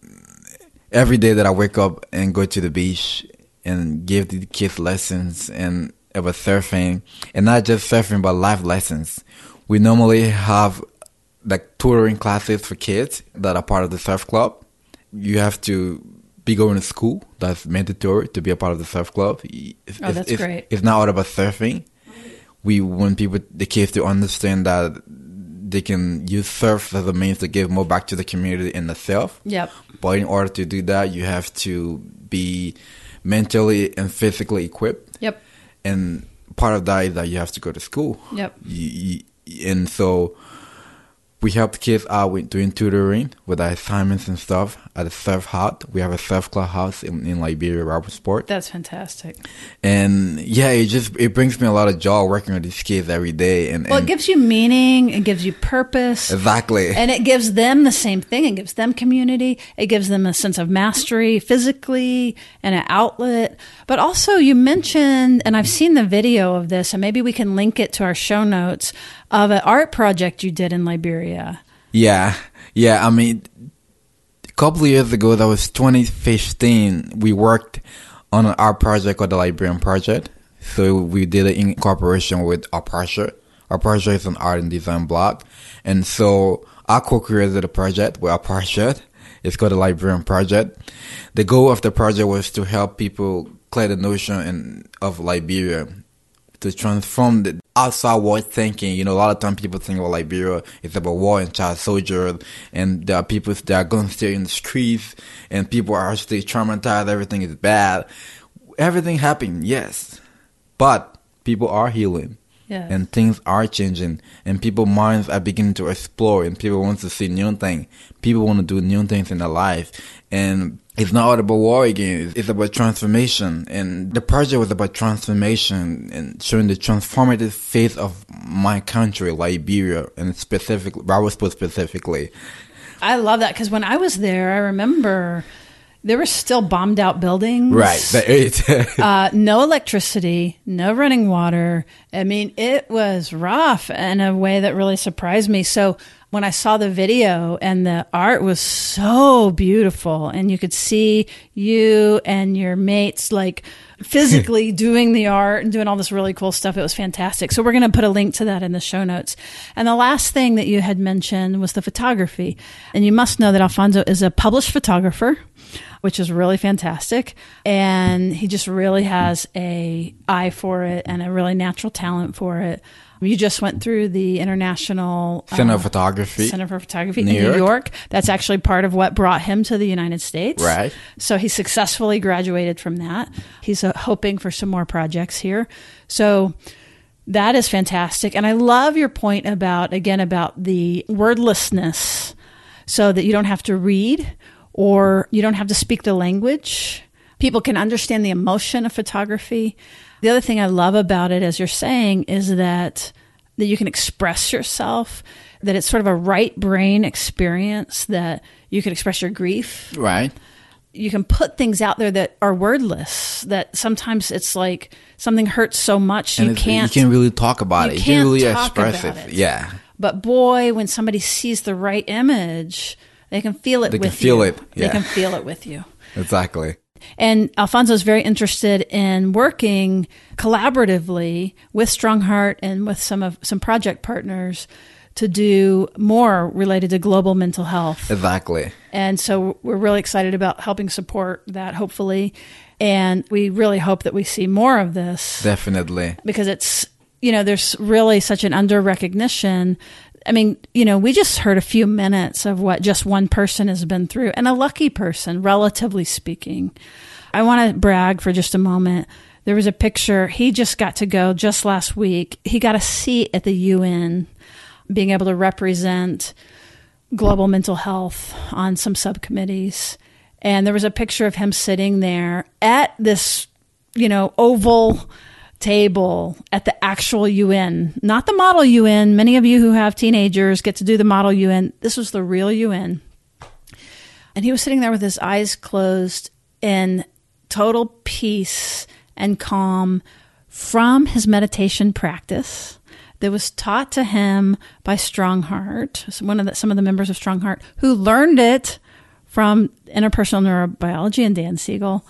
every 0.92 1.16
day 1.16 1.32
that 1.32 1.46
I 1.46 1.50
wake 1.50 1.78
up 1.78 2.04
and 2.12 2.34
go 2.34 2.44
to 2.44 2.60
the 2.60 2.70
beach 2.70 3.26
and 3.64 4.04
give 4.04 4.28
the 4.28 4.44
kids 4.46 4.78
lessons 4.78 5.48
and 5.48 5.92
about 6.14 6.34
surfing, 6.34 7.02
and 7.34 7.46
not 7.46 7.64
just 7.64 7.90
surfing, 7.90 8.20
but 8.22 8.34
life 8.34 8.62
lessons. 8.62 9.24
We 9.66 9.78
normally 9.78 10.28
have 10.28 10.82
like 11.44 11.78
tutoring 11.78 12.16
classes 12.16 12.64
for 12.66 12.74
kids 12.74 13.22
that 13.34 13.56
are 13.56 13.62
part 13.62 13.84
of 13.84 13.90
the 13.90 13.98
surf 13.98 14.26
club. 14.26 14.64
You 15.12 15.38
have 15.38 15.60
to 15.62 16.04
be 16.44 16.54
going 16.54 16.74
to 16.76 16.80
school. 16.82 17.22
That's 17.38 17.66
mandatory 17.66 18.28
to 18.28 18.42
be 18.42 18.50
a 18.50 18.56
part 18.56 18.72
of 18.72 18.78
the 18.78 18.84
surf 18.84 19.12
club. 19.12 19.40
It's, 19.44 19.98
Oh, 20.02 20.12
that's 20.12 20.30
it's, 20.30 20.42
great. 20.42 20.66
It's 20.70 20.82
not 20.82 20.96
all 21.00 21.08
about 21.08 21.26
surfing. 21.26 21.84
We 22.62 22.80
want 22.80 23.18
people, 23.18 23.38
the 23.50 23.66
kids, 23.66 23.92
to 23.92 24.04
understand 24.04 24.66
that 24.66 25.02
they 25.06 25.82
can 25.82 26.26
use 26.28 26.46
surf 26.48 26.94
as 26.94 27.06
a 27.06 27.12
means 27.12 27.38
to 27.38 27.48
give 27.48 27.70
more 27.70 27.84
back 27.84 28.06
to 28.08 28.16
the 28.16 28.24
community 28.24 28.74
and 28.74 28.88
the 28.88 28.94
self. 28.94 29.40
Yep. 29.44 29.70
But 30.00 30.18
in 30.18 30.24
order 30.24 30.48
to 30.50 30.64
do 30.64 30.82
that, 30.82 31.12
you 31.12 31.24
have 31.24 31.52
to 31.54 31.98
be 31.98 32.74
mentally 33.22 33.96
and 33.98 34.12
physically 34.12 34.64
equipped. 34.64 35.18
Yep. 35.20 35.42
And 35.84 36.26
part 36.56 36.74
of 36.74 36.84
that 36.86 37.04
is 37.06 37.14
that 37.14 37.28
you 37.28 37.38
have 37.38 37.52
to 37.52 37.60
go 37.60 37.72
to 37.72 37.80
school. 37.80 38.18
Yep. 38.34 38.54
You- 38.64 39.20
you- 39.46 39.68
and 39.70 39.88
so 39.88 40.36
we 41.44 41.50
help 41.50 41.78
kids 41.78 42.06
out 42.08 42.28
with 42.32 42.48
doing 42.48 42.72
tutoring 42.72 43.30
with 43.44 43.60
our 43.60 43.68
assignments 43.68 44.26
and 44.28 44.38
stuff 44.38 44.78
at 44.96 45.06
a 45.06 45.10
surf 45.10 45.44
hut. 45.44 45.84
We 45.92 46.00
have 46.00 46.10
a 46.10 46.16
surf 46.16 46.50
club 46.50 46.70
house 46.70 47.02
in, 47.02 47.26
in 47.26 47.38
Liberia, 47.38 47.84
Robertsport. 47.84 48.46
That's 48.46 48.70
fantastic. 48.70 49.36
And 49.82 50.40
yeah, 50.40 50.70
it 50.70 50.86
just 50.86 51.14
it 51.18 51.34
brings 51.34 51.60
me 51.60 51.66
a 51.66 51.70
lot 51.72 51.88
of 51.88 51.98
joy 51.98 52.24
working 52.24 52.54
with 52.54 52.62
these 52.62 52.82
kids 52.82 53.10
every 53.10 53.32
day. 53.32 53.70
And, 53.72 53.86
Well, 53.86 53.98
it 53.98 54.06
gives 54.06 54.26
you 54.26 54.38
meaning, 54.38 55.10
it 55.10 55.24
gives 55.24 55.44
you 55.44 55.52
purpose. 55.52 56.32
exactly. 56.32 56.94
And 56.96 57.10
it 57.10 57.24
gives 57.24 57.52
them 57.52 57.84
the 57.84 57.92
same 57.92 58.22
thing. 58.22 58.46
It 58.46 58.54
gives 58.54 58.72
them 58.72 58.94
community. 58.94 59.58
It 59.76 59.88
gives 59.88 60.08
them 60.08 60.24
a 60.24 60.32
sense 60.32 60.56
of 60.56 60.70
mastery 60.70 61.38
physically 61.40 62.36
and 62.62 62.74
an 62.74 62.86
outlet. 62.88 63.60
But 63.86 63.98
also, 63.98 64.36
you 64.36 64.54
mentioned, 64.54 65.42
and 65.44 65.58
I've 65.58 65.68
seen 65.68 65.92
the 65.92 66.04
video 66.06 66.54
of 66.54 66.70
this, 66.70 66.94
and 66.94 67.02
maybe 67.02 67.20
we 67.20 67.34
can 67.34 67.54
link 67.54 67.78
it 67.78 67.92
to 67.94 68.04
our 68.04 68.14
show 68.14 68.44
notes 68.44 68.94
of 69.34 69.50
an 69.50 69.60
art 69.64 69.90
project 69.90 70.44
you 70.44 70.52
did 70.52 70.72
in 70.72 70.84
Liberia. 70.84 71.60
Yeah, 71.90 72.36
yeah. 72.72 73.04
I 73.04 73.10
mean, 73.10 73.42
a 74.48 74.52
couple 74.52 74.82
of 74.82 74.88
years 74.88 75.12
ago, 75.12 75.34
that 75.34 75.44
was 75.44 75.68
2015. 75.70 77.14
We 77.16 77.32
worked 77.32 77.80
on 78.32 78.46
an 78.46 78.54
art 78.58 78.78
project 78.78 79.18
called 79.18 79.30
the 79.30 79.36
Liberian 79.36 79.80
Project. 79.80 80.30
So 80.60 80.94
we 80.94 81.26
did 81.26 81.46
it 81.46 81.56
in 81.56 81.74
cooperation 81.74 82.44
with 82.44 82.70
Aparsha. 82.70 83.32
Aparsha 83.70 84.14
is 84.14 84.24
an 84.24 84.36
art 84.36 84.60
and 84.60 84.70
design 84.70 85.06
blog, 85.06 85.42
and 85.84 86.06
so 86.06 86.64
I 86.86 87.00
co-created 87.00 87.60
the 87.60 87.68
project 87.68 88.20
with 88.20 88.32
Aparsha. 88.32 89.00
It's 89.42 89.56
called 89.56 89.72
the 89.72 89.76
Liberian 89.76 90.22
Project. 90.22 90.78
The 91.34 91.44
goal 91.44 91.70
of 91.70 91.82
the 91.82 91.90
project 91.90 92.28
was 92.28 92.50
to 92.52 92.64
help 92.64 92.98
people 92.98 93.50
clear 93.70 93.88
the 93.88 93.96
notion 93.96 94.40
in, 94.40 94.88
of 95.02 95.18
Liberia 95.18 95.88
to 96.60 96.72
transform 96.72 97.42
the 97.42 97.60
outside 97.76 98.16
world 98.16 98.46
thinking. 98.46 98.94
You 98.94 99.04
know, 99.04 99.12
a 99.12 99.14
lot 99.14 99.30
of 99.30 99.40
times 99.40 99.60
people 99.60 99.80
think 99.80 99.98
about 99.98 100.10
Liberia, 100.10 100.62
it's 100.82 100.96
about 100.96 101.14
war 101.16 101.40
and 101.40 101.52
child 101.52 101.78
soldiers, 101.78 102.38
and 102.72 103.06
there 103.06 103.16
are 103.16 103.24
people 103.24 103.54
that 103.54 103.70
are 103.70 103.84
going 103.84 104.06
to 104.06 104.12
stay 104.12 104.34
in 104.34 104.44
the 104.44 104.48
streets, 104.48 105.14
and 105.50 105.70
people 105.70 105.94
are 105.94 106.16
still 106.16 106.40
traumatized, 106.42 107.08
everything 107.08 107.42
is 107.42 107.54
bad. 107.56 108.06
Everything 108.76 109.18
happened, 109.18 109.64
yes. 109.64 110.20
But 110.78 111.16
people 111.44 111.68
are 111.68 111.90
healing. 111.90 112.38
Yes. 112.74 112.90
And 112.90 113.10
things 113.12 113.40
are 113.46 113.68
changing, 113.68 114.20
and 114.44 114.60
people's 114.60 114.88
minds 114.88 115.28
are 115.28 115.38
beginning 115.38 115.74
to 115.74 115.86
explore, 115.86 116.44
and 116.44 116.58
people 116.58 116.80
want 116.80 116.98
to 117.00 117.08
see 117.08 117.28
new 117.28 117.54
things. 117.54 117.86
People 118.20 118.44
want 118.44 118.58
to 118.58 118.64
do 118.64 118.80
new 118.80 119.04
things 119.04 119.30
in 119.30 119.38
their 119.38 119.48
life, 119.48 119.92
and 120.32 120.80
it's 120.96 121.12
not 121.12 121.24
all 121.24 121.38
about 121.38 121.54
war 121.54 121.84
again. 121.84 122.32
It's 122.34 122.48
about 122.48 122.72
transformation, 122.72 123.64
and 123.70 124.12
the 124.12 124.20
project 124.20 124.58
was 124.58 124.72
about 124.72 124.92
transformation 124.92 126.10
and 126.12 126.42
showing 126.42 126.66
the 126.66 126.74
transformative 126.74 127.52
face 127.52 127.96
of 127.96 128.24
my 128.44 128.80
country, 128.80 129.30
Liberia, 129.30 130.06
and 130.16 130.34
specifically, 130.36 131.02
Robertsport 131.02 131.52
specifically. 131.52 132.30
I 133.00 133.16
love 133.16 133.38
that 133.38 133.54
because 133.54 133.70
when 133.70 133.84
I 133.84 133.98
was 133.98 134.16
there, 134.16 134.52
I 134.52 134.58
remember 134.58 135.44
there 136.04 136.18
were 136.18 136.26
still 136.26 136.60
bombed 136.60 137.00
out 137.00 137.18
buildings. 137.18 137.74
Right. 137.74 137.98
Uh, 138.98 139.30
no 139.32 139.62
electricity, 139.62 140.58
no 140.66 140.92
running 140.92 141.28
water. 141.28 141.84
I 142.12 142.24
mean, 142.24 142.52
it 142.56 142.88
was 142.88 143.32
rough 143.32 143.90
in 143.90 144.20
a 144.20 144.34
way 144.34 144.60
that 144.60 144.74
really 144.74 144.96
surprised 144.96 145.48
me. 145.48 145.62
So 145.62 145.96
when 146.34 146.42
I 146.42 146.50
saw 146.50 146.76
the 146.78 146.90
video 146.90 147.58
and 147.62 147.86
the 147.86 148.08
art 148.12 148.42
was 148.42 148.58
so 148.58 149.52
beautiful, 149.52 150.28
and 150.28 150.50
you 150.50 150.58
could 150.58 150.72
see 150.72 151.28
you 151.54 152.20
and 152.24 152.56
your 152.56 152.74
mates 152.74 153.30
like 153.30 153.62
physically 154.02 154.72
doing 154.72 155.12
the 155.12 155.28
art 155.28 155.62
and 155.62 155.72
doing 155.72 155.86
all 155.86 155.94
this 155.94 156.10
really 156.10 156.34
cool 156.34 156.50
stuff. 156.50 156.76
It 156.76 156.82
was 156.82 156.92
fantastic. 156.92 157.52
So 157.52 157.62
we're 157.62 157.70
going 157.70 157.84
to 157.84 157.96
put 157.96 158.02
a 158.02 158.08
link 158.08 158.34
to 158.34 158.46
that 158.46 158.64
in 158.64 158.72
the 158.72 158.80
show 158.80 159.04
notes. 159.04 159.36
And 159.76 159.86
the 159.86 159.94
last 159.94 160.32
thing 160.32 160.56
that 160.56 160.66
you 160.66 160.80
had 160.80 160.98
mentioned 160.98 161.60
was 161.60 161.74
the 161.74 161.82
photography. 161.82 162.58
And 162.92 163.04
you 163.04 163.12
must 163.12 163.38
know 163.38 163.52
that 163.52 163.60
Alphanso 163.60 164.02
is 164.08 164.20
a 164.20 164.30
published 164.32 164.72
photographer 164.72 165.38
which 166.02 166.20
is 166.20 166.30
really 166.30 166.58
fantastic. 166.58 167.34
And 167.64 168.30
he 168.34 168.46
just 168.46 168.66
really 168.66 169.04
has 169.04 169.48
a 169.56 170.14
eye 170.28 170.50
for 170.50 170.84
it 170.84 171.06
and 171.06 171.22
a 171.22 171.32
really 171.32 171.54
natural 171.54 171.90
talent 171.90 172.36
for 172.36 172.60
it. 172.60 172.82
You 173.26 173.36
just 173.36 173.62
went 173.62 173.82
through 173.82 174.08
the 174.08 174.40
International 174.40 175.44
Center 175.48 175.72
uh, 175.72 175.76
of 175.76 175.82
Photography. 175.82 176.48
Center 176.48 176.68
for 176.68 176.80
Photography 176.80 177.22
New 177.22 177.30
in 177.30 177.36
New 177.36 177.42
York. 177.42 177.56
York. 177.56 177.90
That's 178.10 178.28
actually 178.28 178.58
part 178.58 178.84
of 178.84 178.94
what 178.94 179.14
brought 179.14 179.42
him 179.42 179.62
to 179.64 179.78
the 179.78 179.86
United 179.86 180.20
States. 180.20 180.62
Right. 180.62 180.94
So 181.18 181.36
he 181.38 181.48
successfully 181.48 182.20
graduated 182.20 182.80
from 182.80 182.96
that. 182.96 183.30
He's 183.62 183.84
uh, 183.84 183.92
hoping 183.96 184.38
for 184.38 184.50
some 184.50 184.68
more 184.68 184.84
projects 184.84 185.38
here. 185.38 185.68
So 186.08 186.54
that 187.26 187.54
is 187.54 187.68
fantastic. 187.68 188.36
And 188.36 188.46
I 188.46 188.52
love 188.52 188.96
your 188.96 189.08
point 189.08 189.46
about, 189.46 189.92
again, 189.92 190.20
about 190.20 190.62
the 190.62 191.04
wordlessness 191.08 192.34
so 192.86 193.12
that 193.12 193.24
you 193.24 193.32
don't 193.32 193.46
have 193.46 193.62
to 193.64 193.76
read 193.76 194.36
or 194.72 195.28
you 195.30 195.40
don't 195.40 195.54
have 195.54 195.68
to 195.68 195.74
speak 195.74 196.02
the 196.02 196.14
language. 196.14 197.02
People 197.38 197.60
can 197.60 197.76
understand 197.76 198.24
the 198.24 198.30
emotion 198.30 198.84
of 198.84 198.92
photography. 198.92 199.76
The 200.24 200.30
other 200.30 200.40
thing 200.40 200.58
I 200.58 200.68
love 200.68 200.94
about 200.94 201.32
it, 201.32 201.42
as 201.42 201.58
you're 201.58 201.68
saying, 201.68 202.22
is 202.22 202.56
that 202.56 203.12
that 203.58 203.66
you 203.66 203.76
can 203.76 203.86
express 203.86 204.54
yourself, 204.54 205.22
that 205.62 205.76
it's 205.76 205.86
sort 205.86 206.00
of 206.00 206.06
a 206.06 206.14
right 206.14 206.56
brain 206.56 207.04
experience, 207.04 208.06
that 208.06 208.42
you 208.70 208.80
can 208.80 208.90
express 208.90 209.20
your 209.20 209.30
grief, 209.30 209.92
right. 209.98 210.32
you 210.94 211.10
can 211.10 211.24
put 211.24 211.58
things 211.58 211.82
out 211.82 211.98
there 211.98 212.10
that 212.10 212.38
are 212.40 212.54
wordless. 212.54 213.42
That 213.42 213.76
sometimes 213.76 214.30
it's 214.30 214.56
like 214.56 214.94
something 215.18 215.44
hurts 215.44 215.76
so 215.76 215.98
much 216.00 216.38
And 216.38 216.48
you 216.48 216.54
can't. 216.54 216.96
you 216.96 217.02
can't 217.02 217.12
really 217.12 217.30
talk 217.30 217.60
about 217.60 217.90
you 217.90 217.96
it. 217.96 217.98
You 217.98 218.04
can't 218.04 218.24
really 218.24 218.44
express 218.46 219.04
it. 219.04 219.16
it. 219.28 219.32
Yeah. 219.34 219.72
But 219.98 220.22
boy, 220.22 220.72
when 220.72 220.86
somebody 220.86 221.18
sees 221.18 221.60
the 221.60 221.74
right 221.74 222.04
image, 222.08 222.96
they 223.28 223.42
can 223.42 223.52
feel 223.52 223.84
it 223.84 223.90
They 223.90 223.98
can 223.98 224.10
feel 224.10 224.36
you. 224.38 224.44
it, 224.44 224.70
They 224.70 224.88
can 224.88 225.02
feel 225.02 225.34
it 225.34 225.44
with 225.44 225.66
you. 225.66 225.84
Exactly. 226.16 226.76
And 227.18 227.52
Alphanso 227.56 227.90
is 227.90 228.02
very 228.02 228.22
interested 228.22 228.82
in 228.90 229.32
working 229.32 230.06
collaboratively 230.36 231.54
with 231.72 231.88
Strongheart 231.88 232.56
and 232.62 232.86
with 232.86 232.98
some 233.02 233.22
of 233.22 233.38
some 233.42 233.60
project 233.60 234.02
partners 234.02 234.66
to 235.16 235.28
do 235.28 235.86
more 235.96 236.48
related 236.48 236.90
to 236.90 236.98
global 236.98 237.34
mental 237.34 237.64
health. 237.64 238.10
Exactly. 238.10 238.72
And 238.92 239.18
so 239.18 239.58
we're 239.62 239.76
really 239.76 240.00
excited 240.00 240.34
about 240.34 240.60
helping 240.60 240.88
support 240.88 241.44
that, 241.46 241.74
hopefully. 241.74 242.34
And 242.80 243.24
we 243.30 243.48
really 243.50 243.78
hope 243.78 244.02
that 244.02 244.14
we 244.14 244.24
see 244.24 244.46
more 244.46 244.78
of 244.78 244.94
this 244.94 245.42
Definitely. 245.42 246.16
because 246.24 246.48
it's, 246.48 246.86
you 247.22 247.30
know, 247.30 247.44
there's 247.44 247.76
really 247.78 248.18
such 248.20 248.42
an 248.42 248.52
under 248.52 248.80
recognition. 248.80 249.78
I 250.26 250.32
mean, 250.32 250.56
you 250.72 250.84
know, 250.84 250.98
we 250.98 251.12
just 251.12 251.38
heard 251.38 251.58
a 251.58 251.62
few 251.62 251.86
minutes 251.86 252.46
of 252.46 252.60
what 252.60 252.82
just 252.82 253.04
one 253.04 253.28
person 253.28 253.68
has 253.68 253.84
been 253.84 254.06
through 254.06 254.32
and 254.34 254.48
a 254.48 254.54
lucky 254.54 254.88
person, 254.88 255.42
relatively 255.42 256.04
speaking. 256.04 256.70
I 257.32 257.42
want 257.42 257.70
to 257.70 257.78
brag 257.78 258.20
for 258.20 258.32
just 258.32 258.54
a 258.54 258.58
moment. 258.58 259.06
There 259.44 259.54
was 259.54 259.66
a 259.66 259.72
picture. 259.72 260.28
He 260.28 260.52
just 260.52 260.78
got 260.78 260.96
to 260.96 261.06
go 261.06 261.34
just 261.34 261.64
last 261.64 261.96
week. 261.96 262.38
He 262.44 262.58
got 262.58 262.74
a 262.74 262.80
seat 262.80 263.30
at 263.34 263.44
the 263.44 263.52
UN, 263.52 264.26
being 264.90 265.10
able 265.10 265.26
to 265.26 265.34
represent 265.34 266.32
global 267.14 267.46
mental 267.46 267.76
health 267.76 268.34
on 268.50 268.76
some 268.76 268.94
subcommittees. 268.94 269.98
And 270.40 270.66
there 270.66 270.74
was 270.74 270.84
a 270.84 270.90
picture 270.90 271.26
of 271.26 271.34
him 271.34 271.52
sitting 271.52 272.00
there 272.00 272.46
at 272.62 272.94
this, 272.98 273.46
you 273.94 274.08
know, 274.08 274.32
oval 274.38 275.08
table 275.64 276.36
at 276.52 276.66
the 276.66 276.84
actual 276.84 277.26
UN, 277.26 277.98
not 278.02 278.26
the 278.26 278.34
model 278.34 278.62
UN. 278.62 279.16
Many 279.16 279.38
of 279.38 279.46
you 279.46 279.62
who 279.62 279.72
have 279.72 279.94
teenagers 279.94 280.60
get 280.60 280.76
to 280.76 280.84
do 280.84 280.98
the 280.98 281.04
model 281.04 281.32
UN. 281.32 281.72
This 281.80 281.96
was 281.96 282.10
the 282.10 282.22
real 282.22 282.52
UN. 282.52 283.00
And 284.36 284.44
he 284.44 284.52
was 284.52 284.60
sitting 284.60 284.80
there 284.80 284.90
with 284.90 285.00
his 285.00 285.18
eyes 285.20 285.56
closed 285.56 286.30
in 286.60 287.06
total 287.48 287.86
peace 288.04 288.86
and 289.16 289.40
calm 289.40 290.02
from 290.48 291.06
his 291.06 291.26
meditation 291.26 291.94
practice 291.94 292.78
that 293.20 293.30
was 293.30 293.50
taught 293.50 293.90
to 293.92 294.04
him 294.04 294.58
by 294.82 294.96
Strongheart, 294.96 296.20
one 296.20 296.40
of 296.40 296.46
the, 296.46 296.54
some 296.54 296.70
of 296.70 296.76
the 296.76 296.82
members 296.82 297.08
of 297.08 297.16
Strongheart, 297.16 297.62
who 297.78 297.94
learned 297.94 298.38
it 298.38 298.78
from 299.24 299.70
interpersonal 299.86 300.44
neurobiology 300.76 301.24
and 301.24 301.34
Dan 301.34 301.56
Siegel. 301.56 302.04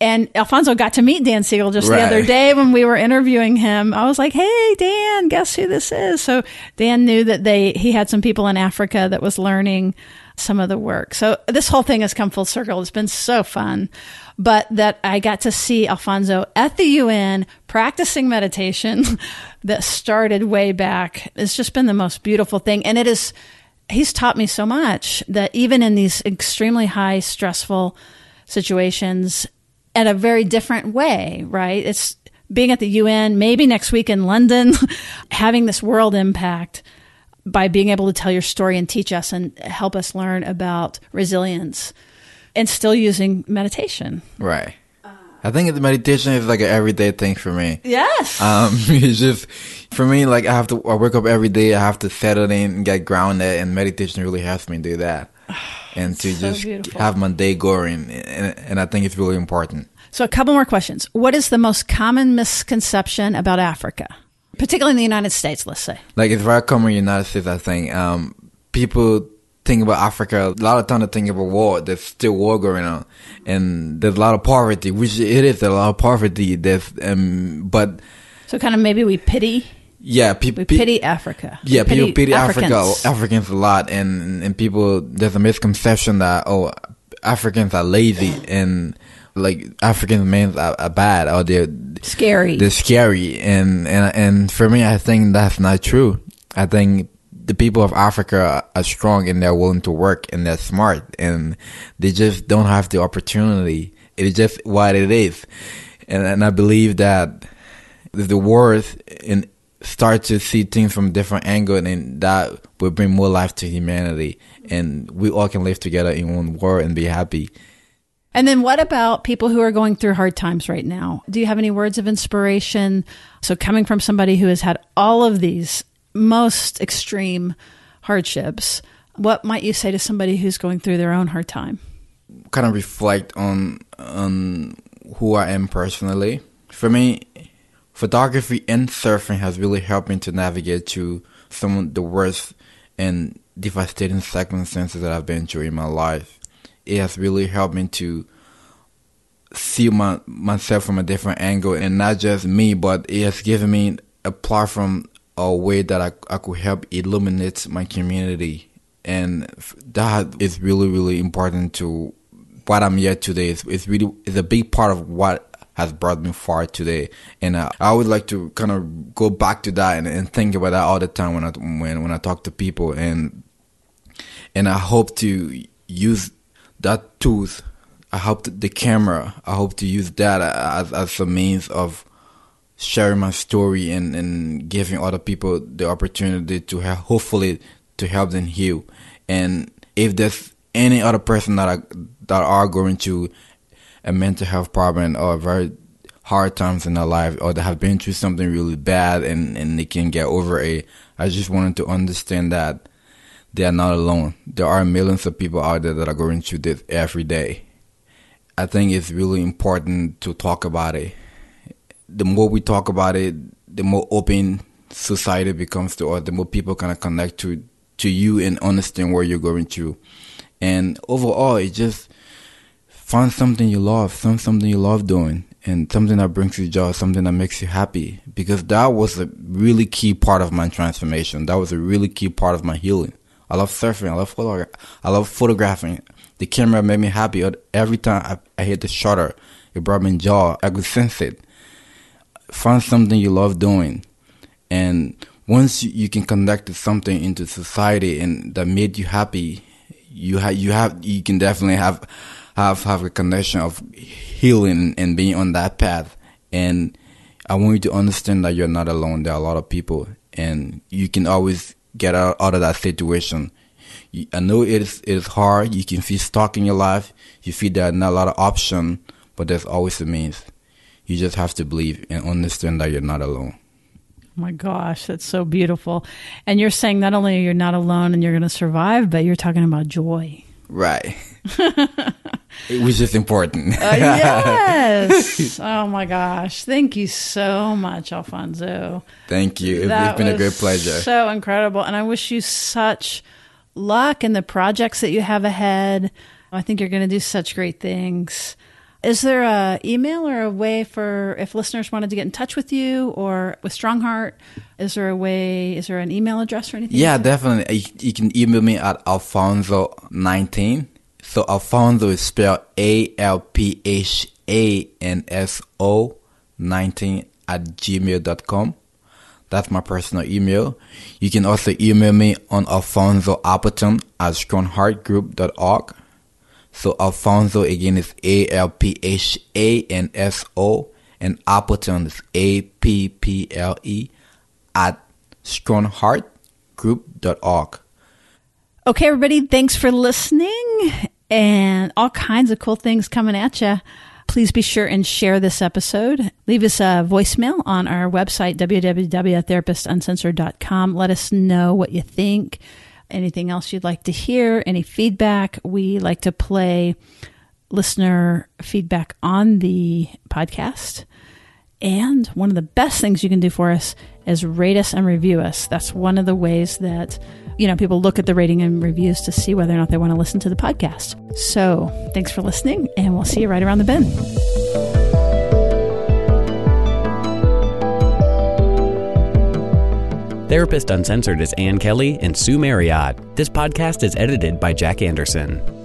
And 0.00 0.32
Alphanso 0.34 0.76
got 0.76 0.92
to 0.92 1.02
meet 1.02 1.24
Dan 1.24 1.42
Siegel 1.42 1.72
just 1.72 1.88
the 1.88 2.00
other 2.00 2.22
day 2.24 2.54
when 2.54 2.70
we 2.70 2.84
were 2.84 2.96
interviewing 2.96 3.56
him. 3.56 3.92
I 3.92 4.06
was 4.06 4.16
like, 4.18 4.32
"Hey, 4.32 4.74
Dan, 4.78 5.28
guess 5.28 5.56
who 5.56 5.66
this 5.66 5.90
is?" 5.90 6.20
So 6.20 6.42
Dan 6.76 7.04
knew 7.04 7.24
that 7.24 7.42
they 7.42 7.72
he 7.72 7.90
had 7.90 8.08
some 8.08 8.22
people 8.22 8.46
in 8.46 8.56
Africa 8.56 9.08
that 9.10 9.22
was 9.22 9.38
learning 9.38 9.96
some 10.40 10.60
of 10.60 10.68
the 10.68 10.78
work. 10.78 11.14
So 11.14 11.36
this 11.46 11.68
whole 11.68 11.82
thing 11.82 12.02
has 12.02 12.14
come 12.14 12.30
full 12.30 12.44
circle. 12.44 12.80
It's 12.80 12.90
been 12.90 13.08
so 13.08 13.42
fun. 13.42 13.88
But 14.38 14.68
that 14.70 15.00
I 15.02 15.18
got 15.18 15.40
to 15.42 15.52
see 15.52 15.86
Alphanso 15.86 16.46
at 16.54 16.76
the 16.76 16.84
UN 16.84 17.46
practicing 17.66 18.28
meditation 18.28 19.04
that 19.64 19.82
started 19.82 20.44
way 20.44 20.72
back. 20.72 21.32
It's 21.34 21.56
just 21.56 21.72
been 21.72 21.86
the 21.86 21.94
most 21.94 22.22
beautiful 22.22 22.60
thing. 22.60 22.86
And 22.86 22.96
it 22.96 23.08
is, 23.08 23.32
he's 23.90 24.12
taught 24.12 24.36
me 24.36 24.46
so 24.46 24.64
much 24.64 25.24
that 25.26 25.52
even 25.54 25.82
in 25.82 25.96
these 25.96 26.22
extremely 26.24 26.86
high 26.86 27.18
stressful 27.18 27.96
situations, 28.46 29.46
at 29.98 30.06
a 30.06 30.14
very 30.14 30.44
different 30.44 30.94
way, 30.94 31.44
right? 31.48 31.84
It's 31.84 32.14
being 32.52 32.70
at 32.70 32.78
the 32.78 32.88
UN, 32.88 33.36
maybe 33.36 33.66
next 33.66 33.90
week 33.90 34.08
in 34.08 34.26
London, 34.26 34.72
having 35.32 35.66
this 35.66 35.82
world 35.82 36.14
impact 36.14 36.84
by 37.44 37.66
being 37.66 37.88
able 37.88 38.06
to 38.06 38.12
tell 38.12 38.30
your 38.30 38.42
story 38.42 38.78
and 38.78 38.88
teach 38.88 39.12
us 39.12 39.32
and 39.32 39.58
help 39.58 39.96
us 39.96 40.14
learn 40.14 40.44
about 40.44 41.00
resilience 41.10 41.92
and 42.54 42.68
still 42.68 42.94
using 42.94 43.44
meditation. 43.48 44.22
Right. 44.38 44.74
I 45.42 45.50
think 45.50 45.74
the 45.74 45.80
meditation 45.80 46.32
is 46.34 46.46
like 46.46 46.60
an 46.60 46.66
everyday 46.66 47.10
thing 47.10 47.34
for 47.34 47.52
me. 47.52 47.80
Yes. 47.82 48.40
Um, 48.40 48.70
it's 48.88 49.18
just 49.18 49.50
for 49.92 50.06
me, 50.06 50.26
like 50.26 50.46
I 50.46 50.52
have 50.52 50.68
to, 50.68 50.80
I 50.84 50.94
wake 50.94 51.16
up 51.16 51.26
every 51.26 51.48
day. 51.48 51.74
I 51.74 51.80
have 51.80 51.98
to 52.00 52.10
settle 52.10 52.44
in 52.44 52.52
and 52.52 52.84
get 52.84 53.04
grounded, 53.04 53.58
and 53.58 53.74
meditation 53.74 54.22
really 54.22 54.42
helps 54.42 54.68
me 54.68 54.78
do 54.78 54.98
that, 54.98 55.32
and 55.94 56.18
to 56.20 56.32
so 56.32 56.40
just 56.40 56.62
beautiful. 56.62 57.00
have 57.00 57.16
my 57.16 57.28
day 57.28 57.54
going. 57.54 58.10
And, 58.10 58.58
and 58.58 58.80
I 58.80 58.86
think 58.86 59.04
it's 59.06 59.18
really 59.18 59.36
important. 59.36 59.88
so, 60.10 60.24
a 60.24 60.28
couple 60.28 60.54
more 60.54 60.64
questions. 60.64 61.08
What 61.12 61.34
is 61.34 61.48
the 61.48 61.58
most 61.58 61.88
common 61.88 62.34
misconception 62.34 63.34
about 63.34 63.58
Africa? 63.58 64.06
particularly 64.58 64.92
in 64.92 64.96
the 64.96 65.02
United 65.02 65.30
States, 65.30 65.66
let's 65.66 65.80
say. 65.80 65.98
Like 66.16 66.30
it's 66.30 66.42
very 66.42 66.62
common 66.62 66.88
in 66.88 66.92
the 66.92 66.96
United 66.96 67.24
States. 67.24 67.46
I 67.46 67.58
think 67.58 67.94
um, 67.94 68.34
people 68.72 69.28
think 69.64 69.82
about 69.82 69.98
Africa. 69.98 70.48
A 70.48 70.62
lot 70.62 70.78
of 70.78 70.86
time 70.86 71.00
to 71.00 71.06
think 71.06 71.28
about 71.28 71.44
war. 71.44 71.80
There's 71.80 72.02
still 72.02 72.32
war 72.32 72.58
going 72.58 72.84
on, 72.84 73.06
and 73.46 74.00
there's 74.00 74.16
a 74.16 74.20
lot 74.20 74.34
of 74.34 74.42
poverty, 74.42 74.90
which 74.90 75.18
it 75.18 75.44
is. 75.44 75.60
There's 75.60 75.72
a 75.72 75.76
lot 75.76 75.90
of 75.90 75.98
poverty. 75.98 76.56
There's 76.56 76.92
um, 77.02 77.68
but 77.68 78.00
So 78.46 78.58
kind 78.58 78.74
of 78.74 78.80
maybe 78.80 79.04
we 79.04 79.16
pity 79.16 79.66
yeah, 80.00 80.34
people 80.34 80.62
we 80.62 80.64
pity 80.64 81.02
Africa. 81.02 81.58
Yeah, 81.64 81.82
We 81.82 81.88
people 81.88 82.12
pity 82.12 82.34
Africa, 82.34 82.66
Africans. 82.66 83.02
Oh, 83.04 83.10
Africans 83.10 83.48
a 83.48 83.56
lot, 83.56 83.90
and 83.90 84.42
and 84.42 84.56
people 84.56 85.00
there's 85.00 85.34
a 85.34 85.40
misconception 85.40 86.18
that 86.20 86.44
oh, 86.46 86.72
Africans 87.22 87.74
are 87.74 87.84
lazy 87.84 88.34
and 88.46 88.98
like 89.34 89.66
African 89.82 90.28
men 90.30 90.58
are, 90.58 90.76
are 90.78 90.90
bad 90.90 91.28
or 91.28 91.44
they're 91.44 91.68
Scary. 92.02 92.56
they're 92.56 92.70
scary, 92.70 93.40
and 93.40 93.88
and 93.88 94.14
and 94.14 94.52
for 94.52 94.68
me, 94.68 94.84
I 94.84 94.98
think 94.98 95.32
that's 95.32 95.58
not 95.58 95.82
true. 95.82 96.20
I 96.54 96.66
think 96.66 97.10
the 97.32 97.54
people 97.54 97.82
of 97.82 97.92
Africa 97.92 98.64
are 98.76 98.84
strong 98.84 99.28
and 99.28 99.42
they're 99.42 99.54
willing 99.54 99.80
to 99.80 99.90
work 99.90 100.26
and 100.32 100.46
they're 100.46 100.58
smart 100.58 101.16
and 101.18 101.56
they 101.98 102.12
just 102.12 102.46
don't 102.46 102.66
have 102.66 102.88
the 102.90 103.00
opportunity. 103.00 103.94
It's 104.16 104.36
just 104.36 104.60
what 104.64 104.94
it 104.94 105.10
is, 105.10 105.44
and 106.06 106.24
and 106.24 106.44
I 106.44 106.50
believe 106.50 106.98
that 106.98 107.46
the 108.12 108.38
world 108.38 108.84
and 109.26 109.48
start 109.80 110.24
to 110.24 110.40
see 110.40 110.64
things 110.64 110.92
from 110.92 111.06
a 111.06 111.10
different 111.10 111.46
angle 111.46 111.76
and 111.76 112.20
that 112.20 112.50
will 112.80 112.90
bring 112.90 113.10
more 113.10 113.28
life 113.28 113.54
to 113.54 113.68
humanity 113.68 114.38
and 114.70 115.10
we 115.10 115.30
all 115.30 115.48
can 115.48 115.62
live 115.62 115.78
together 115.78 116.10
in 116.10 116.34
one 116.34 116.54
world 116.58 116.84
and 116.84 116.94
be 116.94 117.04
happy 117.04 117.48
And 118.34 118.46
then 118.46 118.62
what 118.62 118.78
about 118.78 119.24
people 119.24 119.48
who 119.48 119.60
are 119.60 119.72
going 119.72 119.96
through 119.96 120.14
hard 120.14 120.36
times 120.36 120.68
right 120.68 120.84
now? 120.84 121.22
Do 121.30 121.40
you 121.40 121.46
have 121.46 121.58
any 121.58 121.70
words 121.70 121.98
of 121.98 122.06
inspiration? 122.06 123.04
So 123.42 123.56
coming 123.56 123.84
from 123.84 124.00
somebody 124.00 124.36
who 124.36 124.46
has 124.48 124.60
had 124.60 124.78
all 124.96 125.24
of 125.24 125.40
these 125.40 125.82
most 126.14 126.80
extreme 126.80 127.54
hardships, 128.02 128.82
what 129.16 129.44
might 129.44 129.62
you 129.62 129.72
say 129.72 129.90
to 129.90 129.98
somebody 129.98 130.36
who's 130.36 130.58
going 130.58 130.78
through 130.78 130.98
their 130.98 131.12
own 131.12 131.26
hard 131.28 131.48
time? 131.48 131.80
kind 132.50 132.66
of 132.66 132.74
reflect 132.74 133.32
on 133.36 133.80
on 133.98 134.76
who 135.16 135.34
I 135.34 135.50
am 135.50 135.68
personally. 135.68 136.40
For 136.70 136.90
me, 136.90 137.22
photography 137.98 138.64
and 138.68 138.88
surfing 138.88 139.38
has 139.38 139.58
really 139.58 139.80
helped 139.80 140.08
me 140.08 140.16
to 140.16 140.30
navigate 140.30 140.88
through 140.88 141.20
some 141.50 141.76
of 141.76 141.94
the 141.94 142.00
worst 142.00 142.54
and 142.96 143.36
devastating 143.58 144.20
circumstances 144.20 145.02
that 145.02 145.10
I've 145.10 145.26
been 145.26 145.48
through 145.48 145.62
in 145.62 145.74
my 145.74 145.86
life. 145.86 146.38
It 146.86 146.98
has 146.98 147.18
really 147.18 147.48
helped 147.48 147.74
me 147.74 147.88
to 147.88 148.24
see 149.52 149.90
my 149.90 150.20
myself 150.26 150.84
from 150.84 151.00
a 151.00 151.02
different 151.02 151.40
angle 151.40 151.74
and 151.74 151.98
not 151.98 152.20
just 152.20 152.46
me, 152.46 152.72
but 152.72 153.04
it 153.08 153.24
has 153.24 153.42
given 153.42 153.72
me 153.72 153.96
a 154.24 154.30
platform, 154.30 155.06
a 155.36 155.52
way 155.52 155.82
that 155.82 156.00
I, 156.00 156.12
I 156.32 156.38
could 156.38 156.58
help 156.58 156.86
illuminate 156.92 157.68
my 157.68 157.84
community. 157.84 158.70
And 159.04 159.52
that 159.94 160.40
is 160.40 160.60
really, 160.60 160.86
really 160.86 161.18
important 161.18 161.72
to 161.74 162.14
what 162.66 162.84
I'm 162.84 162.96
here 162.96 163.16
today. 163.16 163.48
It's, 163.48 163.64
it's 163.64 163.88
really, 163.88 164.14
it's 164.24 164.36
a 164.36 164.44
big 164.44 164.70
part 164.70 164.92
of 164.92 165.08
what 165.08 165.47
has 165.78 165.92
brought 165.92 166.20
me 166.20 166.32
far 166.32 166.66
today. 166.66 167.08
And 167.40 167.54
uh, 167.54 167.70
I 167.78 167.92
would 167.92 168.08
like 168.08 168.26
to 168.26 168.50
kind 168.50 168.72
of 168.72 169.14
go 169.14 169.30
back 169.30 169.62
to 169.62 169.72
that 169.72 169.96
and, 169.96 170.08
and 170.08 170.30
think 170.30 170.56
about 170.56 170.70
that 170.70 170.82
all 170.82 170.98
the 170.98 171.06
time 171.06 171.34
when 171.34 171.44
I, 171.44 171.50
when, 171.50 172.02
when 172.02 172.10
I 172.10 172.18
talk 172.18 172.42
to 172.44 172.50
people. 172.50 172.92
And, 172.92 173.44
and 174.56 174.68
I 174.68 174.76
hope 174.76 175.14
to 175.16 175.64
use 175.86 176.32
that 176.80 177.20
tools. 177.20 177.62
I 178.12 178.18
hope 178.18 178.42
that 178.42 178.60
the 178.60 178.68
camera. 178.68 179.34
I 179.46 179.54
hope 179.54 179.76
to 179.76 179.86
use 179.86 180.10
that 180.12 180.40
as 180.40 180.92
as 180.92 181.20
a 181.20 181.26
means 181.26 181.68
of 181.68 182.04
sharing 182.76 183.18
my 183.18 183.30
story 183.30 183.92
and 183.92 184.16
and 184.16 184.68
giving 184.68 184.98
other 184.98 185.18
people 185.18 185.60
the 185.60 185.86
opportunity 185.88 186.60
to 186.60 186.80
have, 186.80 186.98
hopefully 186.98 187.60
to 187.98 188.06
help 188.06 188.30
them 188.30 188.46
heal. 188.46 188.84
And 189.28 189.70
if 189.94 190.16
there's 190.16 190.54
any 190.74 191.02
other 191.02 191.18
person 191.18 191.56
that 191.56 191.68
I, 191.68 191.76
that 192.26 192.42
are 192.42 192.66
going 192.66 192.96
through 192.96 193.28
a 194.08 194.12
mental 194.12 194.46
health 194.46 194.72
problem 194.72 195.16
or 195.16 195.36
very 195.36 195.70
hard 196.24 196.56
times 196.56 196.86
in 196.86 196.94
their 196.94 197.06
life 197.06 197.36
or 197.40 197.52
they 197.54 197.62
have 197.62 197.78
been 197.78 197.98
through 197.98 198.12
something 198.12 198.50
really 198.50 198.76
bad 198.76 199.22
and 199.22 199.56
and 199.56 199.78
they 199.78 199.84
can 199.84 200.10
get 200.10 200.26
over 200.26 200.60
it, 200.60 200.86
I 201.18 201.28
just 201.28 201.50
wanted 201.50 201.76
to 201.76 201.86
understand 201.86 202.52
that 202.52 202.88
they 203.54 203.64
are 203.64 203.72
not 203.72 203.94
alone. 203.94 204.34
There 204.46 204.66
are 204.66 204.84
millions 204.84 205.26
of 205.26 205.38
people 205.38 205.62
out 205.62 205.82
there 205.82 205.94
that 205.94 206.08
are 206.08 206.14
going 206.14 206.42
through 206.42 206.58
this 206.58 206.82
every 206.88 207.24
day. 207.24 207.64
I 208.56 208.66
think 208.66 208.92
it's 208.92 209.10
really 209.10 209.42
important 209.42 210.20
to 210.22 210.34
talk 210.34 210.64
about 210.64 210.96
it. 210.96 211.14
The 212.08 212.24
more 212.24 212.48
we 212.48 212.60
talk 212.60 212.88
about 212.88 213.16
it, 213.16 213.34
the 213.74 213.84
more 213.84 214.06
open 214.10 214.60
society 214.90 215.52
becomes 215.52 215.96
to 215.96 216.10
us, 216.10 216.24
the 216.24 216.32
more 216.32 216.46
people 216.46 216.74
kind 216.74 216.92
of 216.92 217.00
connect 217.00 217.38
to, 217.38 217.62
to 217.98 218.08
you 218.08 218.40
and 218.40 218.58
understand 218.58 219.12
what 219.12 219.26
you're 219.26 219.38
going 219.38 219.66
through. 219.66 219.96
And 220.60 220.98
overall, 221.08 221.56
it 221.56 221.70
just 221.70 222.07
find 223.08 223.32
something 223.32 223.70
you 223.70 223.80
love, 223.80 224.12
find 224.12 224.38
something 224.38 224.68
you 224.68 224.76
love 224.76 225.06
doing, 225.06 225.42
and 225.64 225.90
something 225.90 226.18
that 226.18 226.34
brings 226.34 226.58
you 226.58 226.68
joy, 226.68 226.92
something 226.92 227.24
that 227.24 227.32
makes 227.32 227.62
you 227.62 227.66
happy. 227.66 228.20
Because 228.34 228.62
that 228.64 228.88
was 228.88 229.18
a 229.18 229.30
really 229.40 229.86
key 229.86 230.12
part 230.12 230.42
of 230.42 230.52
my 230.52 230.68
transformation. 230.68 231.46
That 231.46 231.54
was 231.54 231.72
a 231.72 231.78
really 231.78 232.10
key 232.10 232.28
part 232.28 232.54
of 232.54 232.64
my 232.64 232.76
healing. 232.76 233.14
I 233.48 233.56
love 233.56 233.70
surfing. 233.70 234.10
I 234.10 234.14
love 234.14 234.34
photogra- 234.36 234.74
I 235.02 235.08
love 235.08 235.26
photographing. 235.26 236.02
The 236.36 236.44
camera 236.44 236.82
made 236.82 237.00
me 237.00 237.08
happy. 237.08 237.50
Every 237.72 237.96
time 237.96 238.22
I, 238.26 238.60
I 238.60 238.64
hit 238.64 238.82
the 238.82 238.88
shutter, 238.88 239.34
it 239.72 239.82
brought 239.82 240.02
me 240.02 240.18
joy. 240.18 240.56
I 240.62 240.68
could 240.68 240.84
sense 240.84 241.22
it. 241.22 241.40
Find 242.50 242.82
something 242.82 243.18
you 243.18 243.30
love 243.30 243.58
doing, 243.58 244.04
and 244.70 245.16
once 245.46 245.82
you, 245.82 246.10
can 246.10 246.24
connect 246.24 246.66
to 246.66 246.74
something 246.74 247.24
into 247.24 247.46
society 247.46 248.20
and 248.20 248.54
that 248.54 248.66
made 248.66 248.98
you 248.98 249.06
happy, 249.06 249.64
you 250.10 250.36
have 250.38 250.54
you 250.54 250.72
have 250.72 251.02
you 251.02 251.22
can 251.22 251.38
definitely 251.38 251.76
have 251.76 252.06
have 252.58 252.82
have 252.82 253.04
a 253.04 253.10
connection 253.10 253.60
of 253.60 253.80
healing 253.94 254.92
and 254.98 255.16
being 255.16 255.36
on 255.36 255.52
that 255.52 255.78
path. 255.78 256.16
And 256.52 256.98
I 257.48 257.54
want 257.54 257.74
you 257.74 257.90
to 257.90 257.92
understand 257.92 258.44
that 258.44 258.54
you're 258.56 258.66
not 258.66 258.88
alone. 258.88 259.22
There 259.22 259.32
are 259.32 259.38
a 259.38 259.42
lot 259.42 259.56
of 259.56 259.68
people, 259.68 260.08
and 260.32 260.80
you 260.90 261.08
can 261.08 261.26
always 261.28 261.76
get 261.96 262.16
out, 262.16 262.36
out 262.40 262.54
of 262.54 262.60
that 262.60 262.76
situation. 262.76 263.52
I 264.32 264.40
know 264.40 264.62
it 264.62 264.82
is 264.82 265.00
it 265.02 265.14
is 265.14 265.28
hard. 265.28 265.74
You 265.74 265.84
can 265.84 266.00
feel 266.00 266.18
stuck 266.18 266.56
in 266.56 266.64
your 266.64 266.74
life. 266.74 267.12
You 267.44 267.52
feel 267.52 267.72
there 267.72 267.88
are 267.88 267.92
not 267.92 268.10
a 268.10 268.16
lot 268.16 268.28
of 268.28 268.34
option, 268.36 268.98
but 269.36 269.46
there's 269.46 269.64
always 269.64 270.00
a 270.00 270.06
means. 270.06 270.44
You 271.06 271.16
just 271.16 271.36
have 271.36 271.54
to 271.54 271.64
believe 271.64 272.04
and 272.10 272.24
understand 272.24 272.80
that 272.80 272.90
you're 272.90 273.00
not 273.00 273.22
alone. 273.22 273.56
Oh 274.24 274.40
my 274.40 274.52
gosh, 274.52 275.06
that's 275.06 275.24
so 275.24 275.44
beautiful. 275.44 276.04
And 276.44 276.58
you're 276.58 276.70
saying 276.70 276.98
not 276.98 277.14
only 277.14 277.40
you're 277.42 277.54
not 277.54 277.74
alone 277.74 278.14
and 278.14 278.22
you're 278.22 278.32
going 278.32 278.42
to 278.42 278.48
survive, 278.48 279.10
but 279.10 279.24
you're 279.24 279.36
talking 279.36 279.64
about 279.64 279.86
joy. 279.86 280.44
Right. 280.68 281.16
Which 282.68 282.96
just 282.96 283.14
important. 283.14 283.74
Uh, 283.74 283.78
yes. 283.96 285.58
oh 285.60 285.86
my 285.86 286.04
gosh. 286.04 286.64
Thank 286.64 286.96
you 286.96 287.06
so 287.06 287.74
much, 287.74 288.10
Alphanso. 288.10 289.02
Thank 289.26 289.60
you. 289.60 289.82
It, 289.82 289.90
it's 289.90 290.18
been 290.18 290.28
a 290.28 290.36
great 290.36 290.52
pleasure. 290.52 291.00
So 291.00 291.28
incredible. 291.30 291.82
And 291.82 291.96
I 291.96 292.02
wish 292.02 292.30
you 292.30 292.40
such 292.40 293.22
luck 293.74 294.24
in 294.24 294.32
the 294.32 294.42
projects 294.42 295.00
that 295.00 295.10
you 295.10 295.22
have 295.22 295.44
ahead. 295.44 296.10
I 296.52 296.62
think 296.62 296.80
you're 296.80 296.88
going 296.88 297.02
to 297.02 297.08
do 297.08 297.20
such 297.20 297.54
great 297.54 297.80
things. 297.80 298.56
Is 299.02 299.20
there 299.20 299.44
a 299.44 299.78
email 299.84 300.26
or 300.28 300.42
a 300.42 300.50
way 300.50 300.82
for 300.82 301.36
if 301.38 301.54
listeners 301.54 301.92
wanted 301.92 302.10
to 302.10 302.16
get 302.16 302.22
in 302.22 302.32
touch 302.32 302.56
with 302.56 302.72
you 302.72 303.10
or 303.10 303.56
with 303.62 303.72
Strongheart? 303.72 304.32
Is 304.78 304.94
there 304.94 305.08
a 305.08 305.14
way? 305.16 305.76
Is 305.76 305.86
there 305.86 306.00
an 306.00 306.10
email 306.10 306.40
address 306.40 306.74
or 306.74 306.78
anything? 306.78 306.96
Yeah, 306.98 307.16
definitely. 307.16 307.76
You, 307.76 307.86
you 308.00 308.12
can 308.12 308.36
email 308.36 308.60
me 308.60 308.76
at 308.76 309.04
Alphanso19. 309.04 310.86
So 311.28 311.44
Alphanso 311.44 312.08
is 312.08 312.22
spelled 312.22 312.60
A 312.78 313.12
L 313.18 313.40
P 313.40 313.82
H 313.84 314.32
A 314.48 314.88
N 314.98 315.24
S 315.28 315.60
O 315.78 316.16
19 316.56 317.26
at 317.46 317.64
gmail.com. 317.76 318.74
That's 319.50 319.70
my 319.70 319.82
personal 319.82 320.24
email. 320.24 320.78
You 321.20 321.30
can 321.30 321.44
also 321.44 321.74
email 321.78 322.14
me 322.14 322.36
on 322.48 322.64
Alphanso 322.64 323.42
Appleton 323.44 324.00
at 324.18 324.32
strongheartgroup.org. 324.32 325.94
So 326.72 326.94
Alphanso 326.94 327.70
again 327.70 327.98
is 327.98 328.14
A 328.24 328.48
L 328.48 328.70
P 328.70 328.96
H 329.02 329.38
A 329.54 329.82
N 329.82 330.08
S 330.14 330.46
O 330.56 330.88
and 331.20 331.38
Appleton 331.46 332.06
is 332.06 332.22
A 332.32 332.62
P 332.62 333.10
P 333.10 333.48
L 333.50 333.76
E 333.82 334.08
at 334.74 334.98
strongheartgroup.org. 335.44 337.80
Okay, 338.86 339.08
everybody, 339.08 339.46
thanks 339.46 339.76
for 339.76 339.92
listening 339.92 341.10
and 341.30 341.92
all 341.96 342.10
kinds 342.10 342.50
of 342.50 342.58
cool 342.58 342.76
things 342.76 343.08
coming 343.08 343.36
at 343.36 343.60
you. 343.60 343.80
Please 344.26 344.50
be 344.52 344.62
sure 344.62 344.86
and 344.86 345.06
share 345.06 345.40
this 345.40 345.62
episode. 345.62 346.30
Leave 346.46 346.62
us 346.62 346.80
a 346.80 347.06
voicemail 347.08 347.62
on 347.64 347.88
our 347.88 348.10
website, 348.10 348.56
www.therapistuncensored.com. 348.56 350.94
Let 350.94 351.10
us 351.10 351.32
know 351.32 351.74
what 351.74 351.92
you 351.92 352.02
think. 352.02 352.58
Anything 353.10 353.48
else 353.50 353.72
you'd 353.72 353.84
like 353.84 354.02
to 354.02 354.12
hear, 354.12 354.62
any 354.66 354.82
feedback. 354.82 355.58
We 355.64 355.98
like 355.98 356.20
to 356.22 356.32
play 356.32 356.94
listener 357.70 358.48
feedback 358.60 359.16
on 359.22 359.60
the 359.60 360.10
podcast. 360.28 361.04
And 361.80 362.26
one 362.28 362.50
of 362.50 362.54
the 362.54 362.62
best 362.62 363.00
things 363.00 363.22
you 363.22 363.30
can 363.30 363.40
do 363.40 363.50
for 363.50 363.70
us 363.70 363.94
is 364.28 364.44
rate 364.44 364.76
us 364.76 364.92
and 364.92 365.06
review 365.06 365.40
us. 365.40 365.66
That's 365.66 365.94
one 365.94 366.18
of 366.18 366.26
the 366.26 366.34
ways 366.34 366.78
that 366.78 367.18
you 367.56 367.66
know 367.66 367.76
people 367.76 368.00
look 368.00 368.18
at 368.18 368.26
the 368.26 368.34
rating 368.34 368.62
and 368.62 368.82
reviews 368.82 369.20
to 369.22 369.32
see 369.32 369.54
whether 369.54 369.72
or 369.72 369.76
not 369.76 369.90
they 369.90 369.96
want 369.96 370.12
to 370.12 370.18
listen 370.18 370.38
to 370.40 370.48
the 370.48 370.56
podcast. 370.56 371.36
So 371.36 371.88
thanks 372.14 372.30
for 372.30 372.42
listening, 372.42 372.88
and 372.96 373.14
we'll 373.14 373.24
see 373.24 373.40
you 373.40 373.48
right 373.48 373.62
around 373.62 373.78
the 373.78 373.84
bend. 373.84 374.06
Therapist 380.48 380.88
Uncensored 380.90 381.42
is 381.42 381.52
Ann 381.58 381.78
Kelly 381.78 382.18
and 382.20 382.34
Sue 382.34 382.58
Marriott. 382.58 383.36
This 383.36 383.50
podcast 383.50 384.02
is 384.02 384.16
edited 384.16 384.58
by 384.58 384.72
Jack 384.72 385.02
Anderson. 385.02 385.77